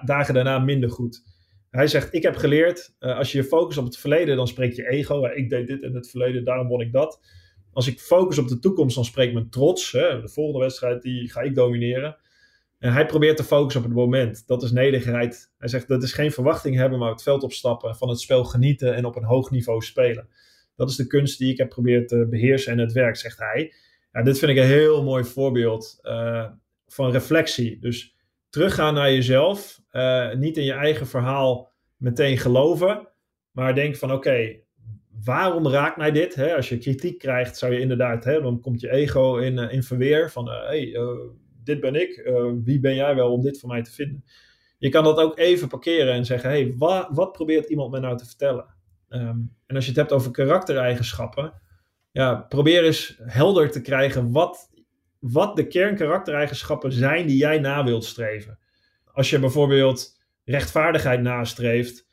dagen 0.06 0.34
daarna 0.34 0.60
minder 0.60 0.90
goed. 0.90 1.24
Hij 1.70 1.88
zegt, 1.88 2.14
ik 2.14 2.24
heb 2.24 2.36
geleerd, 2.36 2.96
uh, 3.00 3.18
als 3.18 3.32
je 3.32 3.38
je 3.38 3.44
focust 3.44 3.78
op 3.78 3.86
het 3.86 3.98
verleden, 3.98 4.36
dan 4.36 4.48
spreekt 4.48 4.76
je 4.76 4.90
ego. 4.90 5.26
Ik 5.26 5.50
deed 5.50 5.68
dit 5.68 5.82
in 5.82 5.96
het 5.96 6.10
verleden, 6.10 6.44
daarom 6.44 6.68
won 6.68 6.82
ik 6.82 6.92
dat 6.92 7.20
als 7.76 7.88
ik 7.88 8.00
focus 8.00 8.38
op 8.38 8.48
de 8.48 8.60
toekomst, 8.60 8.96
dan 8.96 9.06
spreekt 9.06 9.34
mijn 9.34 9.50
trots. 9.50 9.92
Hè, 9.92 10.22
de 10.22 10.28
volgende 10.28 10.60
wedstrijd 10.60 11.02
die 11.02 11.32
ga 11.32 11.42
ik 11.42 11.56
domineren. 11.56 12.18
En 12.80 12.94
hij 12.94 13.06
probeert 13.06 13.38
te 13.38 13.44
focussen 13.44 13.82
op 13.82 13.88
het 13.88 13.98
moment. 13.98 14.48
Dat 14.48 14.64
is 14.64 14.72
nederigheid. 14.72 15.52
Hij 15.58 15.68
zegt 15.68 15.88
dat 15.88 16.04
is 16.04 16.14
geen 16.14 16.32
verwachting 16.32 16.76
hebben, 16.76 17.00
maar 17.00 17.12
het 17.12 17.24
veld 17.24 17.44
opstappen, 17.44 17.96
van 17.96 18.10
het 18.10 18.20
spel 18.20 18.44
genieten 18.44 18.96
en 18.96 19.06
op 19.06 19.16
een 19.16 19.24
hoog 19.24 19.52
niveau 19.52 19.82
spelen. 19.82 20.28
Dat 20.76 20.90
is 20.90 20.96
de 20.96 21.08
kunst 21.08 21.38
die 21.38 21.52
ik 21.52 21.58
heb 21.58 21.68
geprobeerd 21.68 22.08
te 22.08 22.28
beheersen 22.30 22.72
en 22.72 22.78
het 22.78 22.92
werk, 22.92 23.16
zegt 23.16 23.40
hij. 23.40 23.74
Ja, 24.12 24.24
dit 24.24 24.40
vind 24.40 24.52
ik 24.52 24.58
een 24.58 24.64
heel 24.64 25.04
mooi 25.04 25.24
voorbeeld 25.24 26.00
uh, 26.02 26.46
van 26.88 27.12
reflectie. 27.12 27.80
Dus 27.80 28.16
teruggaan 28.50 28.94
naar 28.94 29.12
jezelf. 29.12 29.82
Uh, 29.92 30.34
niet 30.34 30.58
in 30.58 30.64
je 30.64 30.74
eigen 30.74 31.08
verhaal 31.08 31.72
meteen 31.98 32.38
geloven. 32.38 33.08
Maar 33.52 33.76
denk 33.76 33.96
van 33.96 34.12
oké, 34.12 34.60
waarom 35.24 35.68
raakt 35.68 35.98
mij 35.98 36.12
dit? 36.12 36.36
Hè? 36.36 36.56
Als 36.56 36.70
je 36.70 36.78
kritiek 36.78 37.20
krijgt, 37.20 37.58
zou 37.58 37.74
je 37.74 37.80
inderdaad, 37.80 38.24
hè, 38.24 38.42
dan 38.42 38.60
komt 38.60 38.82
je 38.82 38.92
ego 38.92 39.38
in, 39.38 39.58
uh, 39.58 39.74
in 39.74 39.84
verweer 39.84 40.32
van, 40.32 40.50
hé, 40.50 40.56
uh, 40.56 40.68
hey, 40.68 40.86
uh, 40.86 41.20
dit 41.64 41.80
ben 41.80 41.96
ik, 41.96 42.30
wie 42.64 42.80
ben 42.80 42.96
jij 42.96 43.16
wel 43.16 43.32
om 43.32 43.42
dit 43.42 43.60
voor 43.60 43.70
mij 43.70 43.82
te 43.82 43.92
vinden? 43.92 44.24
Je 44.78 44.90
kan 44.90 45.04
dat 45.04 45.18
ook 45.18 45.38
even 45.38 45.68
parkeren 45.68 46.14
en 46.14 46.26
zeggen, 46.26 46.50
hé, 46.50 46.62
hey, 46.62 46.74
wa 46.78 47.10
wat 47.12 47.32
probeert 47.32 47.70
iemand 47.70 47.92
mij 47.92 48.00
nou 48.00 48.18
te 48.18 48.26
vertellen? 48.26 48.66
Um, 49.10 49.56
en 49.66 49.76
als 49.76 49.84
je 49.84 49.90
het 49.90 50.00
hebt 50.00 50.12
over 50.12 50.32
karaktereigenschappen, 50.32 51.54
ja, 52.12 52.36
probeer 52.36 52.84
eens 52.84 53.20
helder 53.22 53.72
te 53.72 53.82
krijgen 53.82 54.32
wat, 54.32 54.70
wat 55.20 55.56
de 55.56 55.68
kernkaraktereigenschappen 55.68 56.92
zijn 56.92 57.28
die 57.28 57.38
jij 57.38 57.60
na 57.60 57.84
wilt 57.84 58.06
streven. 58.06 58.60
Als 59.06 59.30
je 59.30 59.40
bijvoorbeeld 59.40 60.22
rechtvaardigheid 60.44 61.22
nastreeft, 61.22 62.05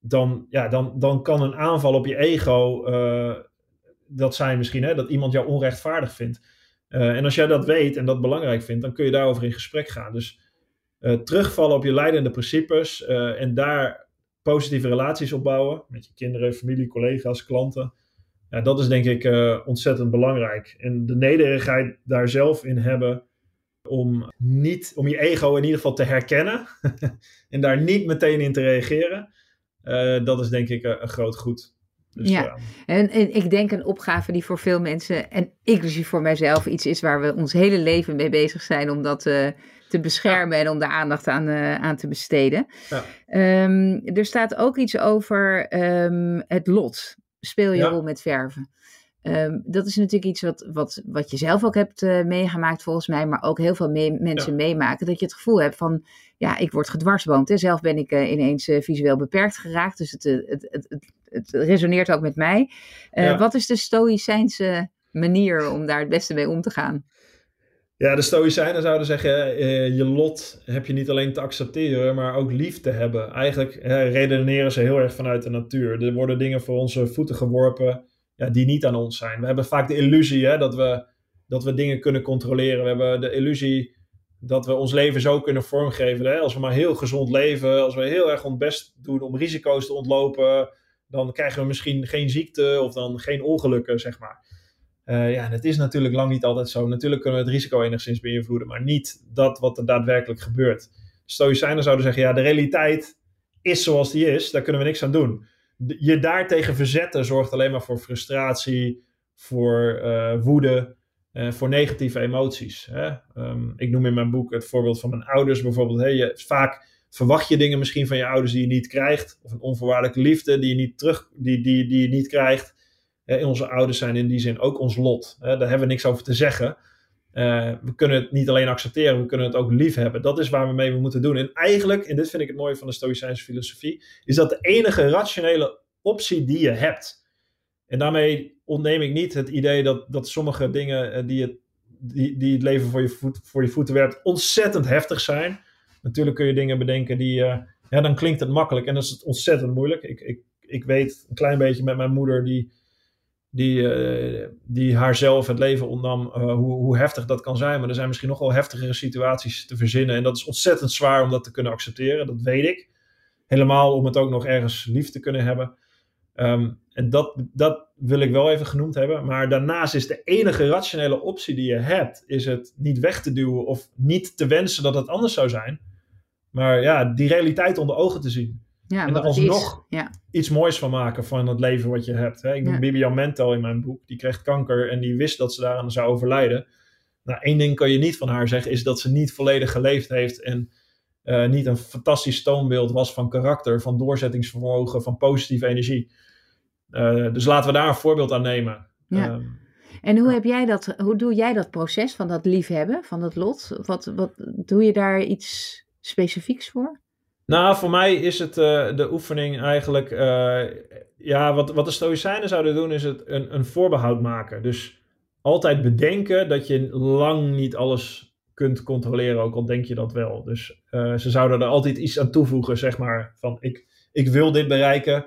dan, 0.00 0.46
ja, 0.50 0.68
dan, 0.68 0.92
dan 0.98 1.22
kan 1.22 1.42
een 1.42 1.54
aanval 1.54 1.94
op 1.94 2.06
je 2.06 2.16
ego, 2.16 2.88
uh, 2.88 3.34
dat 4.06 4.34
zijn 4.34 4.58
misschien 4.58 4.82
hè, 4.82 4.94
dat 4.94 5.08
iemand 5.08 5.32
jou 5.32 5.46
onrechtvaardig 5.46 6.12
vindt. 6.12 6.40
Uh, 6.88 7.16
en 7.16 7.24
als 7.24 7.34
jij 7.34 7.46
dat 7.46 7.64
weet 7.64 7.96
en 7.96 8.04
dat 8.04 8.20
belangrijk 8.20 8.62
vindt, 8.62 8.82
dan 8.82 8.92
kun 8.92 9.04
je 9.04 9.10
daarover 9.10 9.44
in 9.44 9.52
gesprek 9.52 9.88
gaan. 9.88 10.12
Dus 10.12 10.40
uh, 11.00 11.14
terugvallen 11.14 11.76
op 11.76 11.84
je 11.84 11.92
leidende 11.92 12.30
principes 12.30 13.06
en 13.06 13.54
daar 13.54 14.06
positieve 14.42 14.88
relaties 14.88 15.32
opbouwen 15.32 15.82
met 15.88 16.06
je 16.06 16.12
kinderen, 16.14 16.54
familie, 16.54 16.86
collega's, 16.86 17.44
klanten. 17.44 17.92
Ja, 18.50 18.60
dat 18.60 18.78
is 18.78 18.88
denk 18.88 19.04
ik 19.04 19.24
ontzettend 19.66 20.10
belangrijk. 20.10 20.74
En 20.78 21.06
de 21.06 21.16
nederigheid 21.16 21.98
daar 22.04 22.28
zelf 22.28 22.64
in 22.64 22.78
hebben 22.78 23.28
om, 23.88 24.32
niet, 24.36 24.92
om 24.94 25.08
je 25.08 25.20
ego 25.20 25.56
in 25.56 25.62
ieder 25.62 25.76
geval 25.76 25.94
te 25.94 26.02
herkennen 26.02 26.66
en 27.50 27.60
daar 27.60 27.82
niet 27.82 28.06
meteen 28.06 28.40
in 28.40 28.52
te 28.52 28.60
reageren. 28.60 29.28
Uh, 29.88 30.24
dat 30.24 30.40
is 30.40 30.48
denk 30.48 30.68
ik 30.68 30.82
een, 30.82 31.02
een 31.02 31.08
groot 31.08 31.36
goed. 31.36 31.76
Dus, 32.12 32.28
ja, 32.28 32.58
en, 32.86 33.10
en, 33.10 33.34
ik 33.34 33.50
denk 33.50 33.72
een 33.72 33.84
opgave 33.84 34.32
die 34.32 34.44
voor 34.44 34.58
veel 34.58 34.80
mensen, 34.80 35.30
en 35.30 35.52
inclusief 35.62 36.08
voor 36.08 36.22
mijzelf, 36.22 36.66
iets 36.66 36.86
is 36.86 37.00
waar 37.00 37.20
we 37.20 37.34
ons 37.34 37.52
hele 37.52 37.78
leven 37.78 38.16
mee 38.16 38.28
bezig 38.28 38.62
zijn 38.62 38.90
om 38.90 39.02
dat 39.02 39.26
uh, 39.26 39.48
te 39.88 40.00
beschermen 40.00 40.58
en 40.58 40.68
om 40.68 40.78
daar 40.78 40.90
aandacht 40.90 41.28
aan, 41.28 41.48
uh, 41.48 41.74
aan 41.74 41.96
te 41.96 42.08
besteden. 42.08 42.66
Ja. 42.88 43.64
Um, 43.64 44.00
er 44.04 44.24
staat 44.24 44.56
ook 44.56 44.76
iets 44.76 44.98
over 44.98 45.66
um, 46.04 46.44
het 46.46 46.66
lot. 46.66 47.16
Speel 47.40 47.72
je 47.72 47.84
rol 47.84 48.02
met 48.02 48.20
verven. 48.20 48.70
Um, 49.22 49.62
dat 49.66 49.86
is 49.86 49.96
natuurlijk 49.96 50.24
iets 50.24 50.42
wat, 50.42 50.68
wat, 50.72 51.02
wat 51.06 51.30
je 51.30 51.36
zelf 51.36 51.64
ook 51.64 51.74
hebt 51.74 52.02
uh, 52.02 52.24
meegemaakt 52.24 52.82
volgens 52.82 53.06
mij, 53.06 53.26
maar 53.26 53.42
ook 53.42 53.58
heel 53.58 53.74
veel 53.74 53.90
mee, 53.90 54.12
mensen 54.12 54.50
ja. 54.50 54.56
meemaken. 54.56 55.06
Dat 55.06 55.18
je 55.18 55.24
het 55.24 55.34
gevoel 55.34 55.62
hebt 55.62 55.76
van, 55.76 56.04
ja, 56.36 56.58
ik 56.58 56.72
word 56.72 56.88
gedwarsboomd. 56.88 57.48
Hè. 57.48 57.56
Zelf 57.56 57.80
ben 57.80 57.96
ik 57.96 58.12
uh, 58.12 58.30
ineens 58.30 58.68
uh, 58.68 58.80
visueel 58.80 59.16
beperkt 59.16 59.58
geraakt, 59.58 59.98
dus 59.98 60.10
het, 60.10 60.22
het, 60.22 60.68
het, 60.70 60.86
het, 60.88 61.12
het 61.24 61.50
resoneert 61.50 62.10
ook 62.10 62.20
met 62.20 62.36
mij. 62.36 62.70
Ja. 63.10 63.38
Wat 63.38 63.54
is 63.54 63.66
de 63.66 63.76
stoïcijnse 63.76 64.88
manier 65.10 65.70
om 65.70 65.86
daar 65.86 66.00
het 66.00 66.08
beste 66.08 66.34
mee 66.34 66.48
om 66.48 66.60
te 66.60 66.70
gaan? 66.70 67.04
Ja, 67.96 68.14
de 68.14 68.22
Stoïcijnen 68.22 68.82
zouden 68.82 69.06
zeggen: 69.06 69.56
je 69.94 70.04
lot 70.04 70.62
heb 70.64 70.86
je 70.86 70.92
niet 70.92 71.10
alleen 71.10 71.32
te 71.32 71.40
accepteren, 71.40 72.14
maar 72.14 72.34
ook 72.34 72.52
lief 72.52 72.80
te 72.80 72.90
hebben. 72.90 73.32
Eigenlijk 73.32 73.74
redeneren 74.12 74.72
ze 74.72 74.80
heel 74.80 74.98
erg 74.98 75.14
vanuit 75.14 75.42
de 75.42 75.50
natuur. 75.50 76.02
Er 76.02 76.12
worden 76.12 76.38
dingen 76.38 76.60
voor 76.60 76.78
onze 76.78 77.06
voeten 77.06 77.34
geworpen 77.34 78.04
ja, 78.38 78.48
die 78.50 78.66
niet 78.66 78.86
aan 78.86 78.94
ons 78.94 79.18
zijn. 79.18 79.40
We 79.40 79.46
hebben 79.46 79.64
vaak 79.64 79.88
de 79.88 79.96
illusie 79.96 80.46
hè, 80.46 80.58
dat, 80.58 80.74
we, 80.74 81.04
dat 81.46 81.64
we 81.64 81.74
dingen 81.74 82.00
kunnen 82.00 82.22
controleren. 82.22 82.82
We 82.82 82.88
hebben 82.88 83.20
de 83.20 83.32
illusie 83.32 83.96
dat 84.40 84.66
we 84.66 84.74
ons 84.74 84.92
leven 84.92 85.20
zo 85.20 85.40
kunnen 85.40 85.62
vormgeven. 85.62 86.26
Hè? 86.26 86.38
Als 86.38 86.54
we 86.54 86.60
maar 86.60 86.72
heel 86.72 86.94
gezond 86.94 87.30
leven, 87.30 87.82
als 87.82 87.94
we 87.94 88.06
heel 88.06 88.30
erg 88.30 88.44
ons 88.44 88.56
best 88.56 88.94
doen 89.02 89.20
om 89.20 89.36
risico's 89.36 89.86
te 89.86 89.92
ontlopen, 89.92 90.68
dan 91.08 91.32
krijgen 91.32 91.60
we 91.60 91.66
misschien 91.66 92.06
geen 92.06 92.30
ziekte 92.30 92.80
of 92.82 92.94
dan 92.94 93.18
geen 93.18 93.42
ongelukken, 93.42 93.98
zeg 93.98 94.18
maar. 94.18 94.46
Uh, 95.04 95.32
ja, 95.32 95.48
het 95.48 95.64
is 95.64 95.76
natuurlijk 95.76 96.14
lang 96.14 96.30
niet 96.30 96.44
altijd 96.44 96.68
zo. 96.68 96.88
Natuurlijk 96.88 97.22
kunnen 97.22 97.40
we 97.40 97.46
het 97.46 97.54
risico 97.54 97.82
enigszins 97.82 98.20
beïnvloeden, 98.20 98.68
maar 98.68 98.82
niet 98.82 99.24
dat 99.34 99.58
wat 99.58 99.78
er 99.78 99.86
daadwerkelijk 99.86 100.40
gebeurt. 100.40 100.88
Stoïcijnen 101.26 101.82
zouden 101.82 102.04
zeggen, 102.04 102.22
ja, 102.22 102.32
de 102.32 102.40
realiteit 102.40 103.18
is 103.62 103.82
zoals 103.82 104.12
die 104.12 104.26
is, 104.26 104.50
daar 104.50 104.62
kunnen 104.62 104.82
we 104.82 104.88
niks 104.88 105.02
aan 105.02 105.12
doen 105.12 105.46
je 105.86 106.18
daartegen 106.18 106.74
verzetten 106.74 107.24
zorgt 107.24 107.52
alleen 107.52 107.70
maar 107.70 107.82
voor 107.82 107.98
frustratie, 107.98 109.04
voor 109.34 110.00
uh, 110.04 110.42
woede, 110.42 110.96
uh, 111.32 111.52
voor 111.52 111.68
negatieve 111.68 112.20
emoties. 112.20 112.88
Hè? 112.90 113.10
Um, 113.34 113.72
ik 113.76 113.90
noem 113.90 114.06
in 114.06 114.14
mijn 114.14 114.30
boek 114.30 114.52
het 114.52 114.66
voorbeeld 114.66 115.00
van 115.00 115.10
mijn 115.10 115.24
ouders 115.24 115.62
bijvoorbeeld. 115.62 116.00
Hey, 116.00 116.14
je, 116.14 116.32
vaak 116.46 116.86
verwacht 117.10 117.48
je 117.48 117.56
dingen 117.56 117.78
misschien 117.78 118.06
van 118.06 118.16
je 118.16 118.26
ouders 118.26 118.52
die 118.52 118.60
je 118.60 118.66
niet 118.66 118.86
krijgt, 118.86 119.38
of 119.42 119.52
een 119.52 119.60
onvoorwaardelijke 119.60 120.20
liefde 120.20 120.58
die 120.58 120.68
je 120.68 120.74
niet, 120.74 120.98
terug, 120.98 121.28
die, 121.34 121.62
die, 121.62 121.86
die 121.86 122.02
je 122.02 122.08
niet 122.08 122.28
krijgt. 122.28 122.76
Onze 123.26 123.68
ouders 123.68 123.98
zijn 123.98 124.16
in 124.16 124.28
die 124.28 124.38
zin 124.38 124.58
ook 124.58 124.80
ons 124.80 124.96
lot. 124.96 125.36
Daar 125.40 125.58
hebben 125.58 125.80
we 125.80 125.86
niks 125.86 126.06
over 126.06 126.24
te 126.24 126.34
zeggen. 126.34 126.76
Uh, 127.38 127.72
we 127.82 127.94
kunnen 127.94 128.20
het 128.20 128.32
niet 128.32 128.48
alleen 128.48 128.68
accepteren, 128.68 129.20
we 129.20 129.26
kunnen 129.26 129.46
het 129.46 129.56
ook 129.56 129.72
lief 129.72 129.94
hebben. 129.94 130.22
Dat 130.22 130.38
is 130.38 130.48
waar 130.48 130.66
we 130.68 130.72
mee 130.72 130.94
moeten 130.94 131.22
doen. 131.22 131.36
En 131.36 131.50
eigenlijk, 131.52 132.04
en 132.04 132.16
dit 132.16 132.30
vind 132.30 132.42
ik 132.42 132.48
het 132.48 132.56
mooie 132.56 132.76
van 132.76 132.86
de 132.86 132.92
Stoïcijnse 132.92 133.44
filosofie, 133.44 134.02
is 134.24 134.36
dat 134.36 134.50
de 134.50 134.58
enige 134.60 135.08
rationele 135.08 135.80
optie 136.02 136.44
die 136.44 136.60
je 136.60 136.70
hebt. 136.70 137.26
En 137.86 137.98
daarmee 137.98 138.60
ontneem 138.64 139.02
ik 139.02 139.12
niet 139.12 139.34
het 139.34 139.48
idee 139.48 139.82
dat, 139.82 140.12
dat 140.12 140.28
sommige 140.28 140.70
dingen 140.70 141.16
uh, 141.16 141.28
die, 141.28 141.42
het, 141.42 141.56
die, 142.38 142.52
het 142.52 142.62
leven 142.62 142.88
voor 142.88 143.02
je, 143.02 143.32
voor 143.42 143.62
je 143.62 143.68
voeten 143.68 143.94
werpt 143.94 144.20
ontzettend 144.22 144.88
heftig 144.88 145.20
zijn. 145.20 145.60
Natuurlijk 146.02 146.36
kun 146.36 146.46
je 146.46 146.54
dingen 146.54 146.78
bedenken 146.78 147.18
die, 147.18 147.40
uh, 147.40 147.56
ja, 147.90 148.00
dan 148.00 148.14
klinkt 148.14 148.40
het 148.40 148.48
makkelijk 148.48 148.86
en 148.86 148.94
dan 148.94 149.02
is 149.02 149.10
het 149.10 149.24
ontzettend 149.24 149.74
moeilijk. 149.74 150.02
Ik, 150.02 150.20
ik, 150.20 150.40
ik 150.60 150.84
weet 150.84 151.26
een 151.28 151.34
klein 151.34 151.58
beetje 151.58 151.84
met 151.84 151.96
mijn 151.96 152.12
moeder, 152.12 152.44
die 152.44 152.70
die, 153.50 153.80
uh, 153.80 154.46
die 154.64 154.96
haarzelf 154.96 155.46
het 155.46 155.58
leven 155.58 155.88
ontnam, 155.88 156.26
hoe, 156.32 156.72
hoe 156.72 156.96
heftig 156.96 157.24
dat 157.24 157.40
kan 157.40 157.56
zijn. 157.56 157.80
Maar 157.80 157.88
er 157.88 157.94
zijn 157.94 158.06
misschien 158.08 158.28
nog 158.28 158.38
wel 158.38 158.52
heftigere 158.52 158.92
situaties 158.92 159.66
te 159.66 159.76
verzinnen. 159.76 160.16
En 160.16 160.22
dat 160.22 160.36
is 160.36 160.44
ontzettend 160.44 160.92
zwaar 160.92 161.22
om 161.22 161.30
dat 161.30 161.44
te 161.44 161.50
kunnen 161.50 161.72
accepteren, 161.72 162.26
dat 162.26 162.42
weet 162.42 162.64
ik. 162.64 162.88
Helemaal 163.46 163.94
om 163.94 164.04
het 164.04 164.16
ook 164.16 164.30
nog 164.30 164.46
ergens 164.46 164.84
lief 164.84 165.10
te 165.10 165.20
kunnen 165.20 165.44
hebben. 165.44 165.74
Ehm, 166.34 166.70
en 166.92 167.10
dat, 167.10 167.34
dat 167.52 167.86
wil 167.96 168.20
ik 168.20 168.30
wel 168.30 168.50
even 168.50 168.66
genoemd 168.66 168.94
hebben. 168.94 169.24
Maar 169.24 169.48
daarnaast 169.48 169.94
is 169.94 170.06
de 170.06 170.22
enige 170.24 170.68
rationele 170.68 171.20
optie 171.20 171.54
die 171.54 171.66
je 171.66 171.78
hebt, 171.78 172.24
is 172.26 172.44
het 172.44 172.72
niet 172.76 172.98
weg 172.98 173.22
te 173.22 173.32
duwen 173.32 173.66
of 173.66 173.88
niet 173.94 174.36
te 174.36 174.46
wensen 174.46 174.82
dat 174.82 174.94
het 174.94 175.08
anders 175.08 175.34
zou 175.34 175.48
zijn. 175.48 175.80
Maar 176.50 176.82
ja, 176.82 177.04
die 177.04 177.28
realiteit 177.28 177.78
onder 177.78 177.96
ogen 177.96 178.20
te 178.20 178.30
zien. 178.30 178.62
Ja, 178.88 179.06
en 179.06 179.16
er 179.16 179.22
alsnog 179.22 179.84
ja. 179.88 180.10
iets 180.30 180.48
moois 180.48 180.78
van 180.78 180.90
maken 180.90 181.24
van 181.24 181.46
het 181.46 181.60
leven 181.60 181.90
wat 181.90 182.04
je 182.04 182.12
hebt. 182.12 182.42
Hè? 182.42 182.54
Ik 182.54 182.62
noem 182.62 182.72
ja. 182.72 182.78
Bibian 182.78 183.14
Mento 183.14 183.52
in 183.52 183.60
mijn 183.60 183.80
boek. 183.80 184.06
Die 184.06 184.16
kreeg 184.16 184.42
kanker 184.42 184.90
en 184.90 185.00
die 185.00 185.16
wist 185.16 185.38
dat 185.38 185.54
ze 185.54 185.60
daaraan 185.60 185.90
zou 185.90 186.08
overlijden. 186.08 186.66
Nou, 187.22 187.40
één 187.40 187.58
ding 187.58 187.74
kan 187.76 187.90
je 187.90 187.98
niet 187.98 188.16
van 188.16 188.28
haar 188.28 188.48
zeggen, 188.48 188.70
is 188.70 188.82
dat 188.82 189.00
ze 189.00 189.10
niet 189.10 189.32
volledig 189.32 189.72
geleefd 189.72 190.08
heeft 190.08 190.42
en 190.42 190.70
uh, 191.24 191.48
niet 191.48 191.66
een 191.66 191.76
fantastisch 191.76 192.42
toonbeeld 192.42 192.92
was 192.92 193.12
van 193.12 193.28
karakter, 193.28 193.80
van 193.80 193.98
doorzettingsvermogen, 193.98 195.02
van 195.02 195.16
positieve 195.16 195.66
energie. 195.66 196.10
Uh, 196.90 197.32
dus 197.32 197.44
laten 197.44 197.72
we 197.72 197.78
daar 197.78 197.88
een 197.88 197.94
voorbeeld 197.94 198.32
aan 198.32 198.42
nemen. 198.42 198.86
Ja. 199.06 199.28
Um, 199.28 199.58
en 200.02 200.18
hoe, 200.18 200.32
heb 200.32 200.44
jij 200.44 200.66
dat, 200.66 200.94
hoe 200.96 201.16
doe 201.16 201.34
jij 201.34 201.52
dat 201.52 201.70
proces 201.70 202.14
van 202.14 202.28
dat 202.28 202.44
liefhebben, 202.44 203.04
van 203.04 203.20
dat 203.20 203.36
lot? 203.36 203.78
Wat, 203.82 204.04
wat, 204.04 204.32
doe 204.64 204.84
je 204.84 204.92
daar 204.92 205.22
iets 205.22 205.82
specifieks 206.00 206.70
voor? 206.70 207.00
Nou, 207.50 207.76
voor 207.76 207.90
mij 207.90 208.14
is 208.14 208.38
het 208.38 208.58
uh, 208.58 208.96
de 208.96 209.12
oefening 209.12 209.60
eigenlijk. 209.60 210.10
Uh, 210.10 210.64
ja, 211.16 211.54
wat, 211.54 211.72
wat 211.72 211.84
de 211.84 211.90
Stoïcijnen 211.90 212.48
zouden 212.48 212.74
doen, 212.74 212.92
is 212.92 213.02
het 213.02 213.22
een, 213.26 213.54
een 213.54 213.64
voorbehoud 213.64 214.20
maken. 214.20 214.62
Dus 214.62 215.02
altijd 215.40 215.82
bedenken 215.82 216.48
dat 216.48 216.66
je 216.66 216.88
lang 216.90 217.54
niet 217.54 217.76
alles 217.76 218.34
kunt 218.54 218.82
controleren, 218.82 219.42
ook 219.42 219.54
al 219.54 219.64
denk 219.64 219.84
je 219.84 219.94
dat 219.94 220.12
wel. 220.12 220.44
Dus 220.44 220.82
uh, 220.90 221.16
ze 221.16 221.30
zouden 221.30 221.60
er 221.60 221.66
altijd 221.66 221.98
iets 221.98 222.18
aan 222.18 222.30
toevoegen, 222.30 222.78
zeg 222.78 222.98
maar. 222.98 223.36
Van 223.40 223.56
ik, 223.60 223.86
ik 224.12 224.28
wil 224.28 224.52
dit 224.52 224.68
bereiken. 224.68 225.26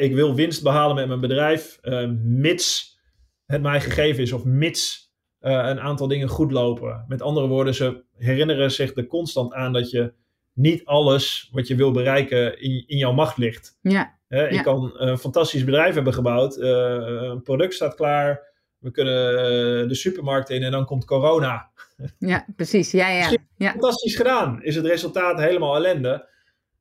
Ik 0.00 0.14
wil 0.14 0.34
winst 0.34 0.62
behalen 0.62 0.96
met 0.96 1.08
mijn 1.08 1.20
bedrijf, 1.20 1.78
mits 2.22 2.98
het 3.46 3.62
mij 3.62 3.80
gegeven 3.80 4.22
is, 4.22 4.32
of 4.32 4.44
mits 4.44 5.12
een 5.40 5.80
aantal 5.80 6.08
dingen 6.08 6.28
goed 6.28 6.52
lopen. 6.52 7.04
Met 7.08 7.22
andere 7.22 7.46
woorden, 7.46 7.74
ze 7.74 8.04
herinneren 8.16 8.70
zich 8.70 8.96
er 8.96 9.06
constant 9.06 9.52
aan 9.52 9.72
dat 9.72 9.90
je 9.90 10.18
niet 10.52 10.84
alles 10.84 11.48
wat 11.52 11.66
je 11.66 11.74
wil 11.74 11.90
bereiken 11.90 12.60
in, 12.60 12.84
in 12.86 12.98
jouw 12.98 13.12
macht 13.12 13.36
ligt. 13.36 13.78
Ja. 13.82 14.18
He, 14.28 14.48
ik 14.48 14.62
kan 14.62 14.92
een 14.94 15.18
fantastisch 15.18 15.64
bedrijf 15.64 15.94
hebben 15.94 16.14
gebouwd. 16.14 16.58
Uh, 16.58 16.68
een 17.30 17.42
product 17.42 17.74
staat 17.74 17.94
klaar. 17.94 18.48
We 18.78 18.90
kunnen 18.90 19.30
eh, 19.30 19.88
de 19.88 19.94
supermarkt 19.94 20.50
in 20.50 20.62
en 20.62 20.70
dan 20.70 20.84
komt 20.84 21.04
corona. 21.04 21.70
Ja, 22.18 22.46
precies. 22.56 22.90
Ja, 22.90 23.08
ja. 23.08 23.36
ja. 23.56 23.70
Fantastisch 23.70 24.16
gedaan. 24.16 24.62
Is 24.62 24.74
het 24.74 24.86
resultaat 24.86 25.38
helemaal 25.38 25.76
ellende? 25.76 26.28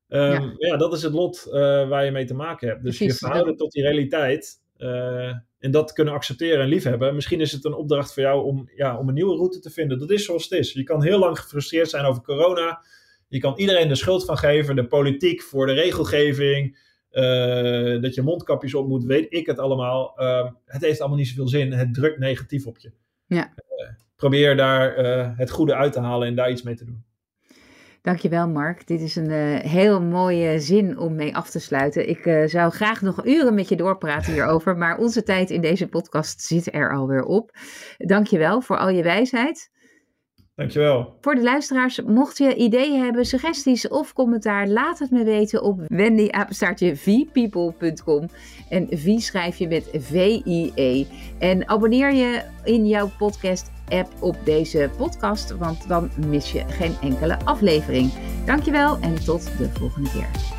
Um, 0.07 0.31
ja. 0.31 0.53
ja. 0.57 0.77
dat 0.77 0.93
is 0.93 1.01
het 1.01 1.13
lot 1.13 1.45
uh, 1.47 1.51
waar 1.89 2.05
je 2.05 2.11
mee 2.11 2.25
te 2.25 2.33
maken 2.33 2.67
hebt. 2.67 2.83
Dus 2.83 2.97
precies, 2.97 3.19
je 3.19 3.25
verhouden 3.25 3.55
tot 3.55 3.71
die 3.71 3.83
realiteit. 3.83 4.61
Uh, 4.77 5.33
en 5.59 5.71
dat 5.71 5.93
kunnen 5.93 6.13
accepteren 6.13 6.61
en 6.61 6.67
liefhebben. 6.67 7.15
Misschien 7.15 7.41
is 7.41 7.51
het 7.51 7.65
een 7.65 7.73
opdracht 7.73 8.13
voor 8.13 8.23
jou 8.23 8.43
om, 8.43 8.69
ja, 8.75 8.97
om 8.97 9.07
een 9.07 9.13
nieuwe 9.13 9.35
route 9.35 9.59
te 9.59 9.69
vinden. 9.69 9.99
Dat 9.99 10.11
is 10.11 10.25
zoals 10.25 10.43
het 10.43 10.59
is. 10.59 10.73
Je 10.73 10.83
kan 10.83 11.03
heel 11.03 11.19
lang 11.19 11.39
gefrustreerd 11.39 11.89
zijn 11.89 12.05
over 12.05 12.21
corona. 12.21 12.81
Je 13.29 13.39
kan 13.39 13.53
iedereen 13.57 13.87
de 13.87 13.95
schuld 13.95 14.25
van 14.25 14.37
geven, 14.37 14.75
de 14.75 14.87
politiek 14.87 15.41
voor 15.41 15.65
de 15.65 15.73
regelgeving, 15.73 16.87
uh, 17.11 18.01
dat 18.01 18.15
je 18.15 18.21
mondkapjes 18.21 18.73
op 18.73 18.87
moet, 18.87 19.03
weet 19.03 19.27
ik 19.29 19.45
het 19.45 19.59
allemaal. 19.59 20.21
Uh, 20.21 20.49
het 20.65 20.81
heeft 20.81 20.99
allemaal 20.99 21.17
niet 21.17 21.27
zoveel 21.27 21.47
zin. 21.47 21.71
Het 21.71 21.93
drukt 21.93 22.19
negatief 22.19 22.65
op 22.65 22.77
je. 22.77 22.91
Ja. 23.25 23.53
Uh, 23.55 23.89
probeer 24.15 24.57
daar 24.57 24.95
het 25.37 25.51
goede 25.51 25.75
uit 25.75 25.93
te 25.93 25.99
halen 25.99 26.27
en 26.27 26.35
daar 26.35 26.51
iets 26.51 26.63
mee 26.63 26.75
te 26.75 26.85
doen. 26.85 27.03
Dankjewel 28.01 28.47
Mark. 28.47 28.87
Dit 28.87 29.01
is 29.01 29.15
een 29.15 29.31
heel 29.59 30.01
mooie 30.01 30.59
zin 30.59 30.97
om 30.97 31.15
mee 31.15 31.35
af 31.35 31.49
te 31.49 31.59
sluiten. 31.59 32.09
Ik 32.09 32.49
zou 32.49 32.71
graag 32.71 33.01
nog 33.01 33.25
uren 33.25 33.53
met 33.53 33.69
je 33.69 33.75
doorpraten 33.75 34.33
hierover, 34.33 34.77
maar 34.77 34.97
onze 34.97 35.23
tijd 35.23 35.49
in 35.49 35.61
deze 35.61 35.87
podcast 35.87 36.41
zit 36.41 36.73
er 36.73 36.93
alweer 36.93 37.23
op. 37.23 37.51
Dankjewel 37.97 38.61
voor 38.61 38.77
al 38.77 38.89
je 38.89 39.03
wijsheid. 39.03 39.71
Dankjewel. 40.59 41.13
Voor 41.21 41.35
de 41.35 41.43
luisteraars, 41.43 42.01
mocht 42.01 42.37
je 42.37 42.55
ideeën 42.55 43.03
hebben, 43.03 43.25
suggesties 43.25 43.87
of 43.87 44.13
commentaar, 44.13 44.67
laat 44.67 44.99
het 44.99 45.11
me 45.11 45.23
weten 45.23 45.63
op 45.63 45.79
wendyapenstaartje.vpeople.com. 45.87 48.29
En 48.69 48.87
V 48.91 49.19
schrijf 49.19 49.57
je 49.57 49.67
met 49.67 49.89
V-I-E. 49.93 51.05
En 51.37 51.69
abonneer 51.69 52.13
je 52.13 52.41
in 52.63 52.87
jouw 52.87 53.09
podcast-app 53.17 54.09
op 54.19 54.35
deze 54.43 54.89
podcast, 54.97 55.57
want 55.57 55.87
dan 55.87 56.09
mis 56.27 56.51
je 56.51 56.63
geen 56.67 56.95
enkele 57.01 57.37
aflevering. 57.45 58.11
Dankjewel 58.45 58.97
en 59.01 59.25
tot 59.25 59.57
de 59.57 59.69
volgende 59.69 60.09
keer. 60.09 60.58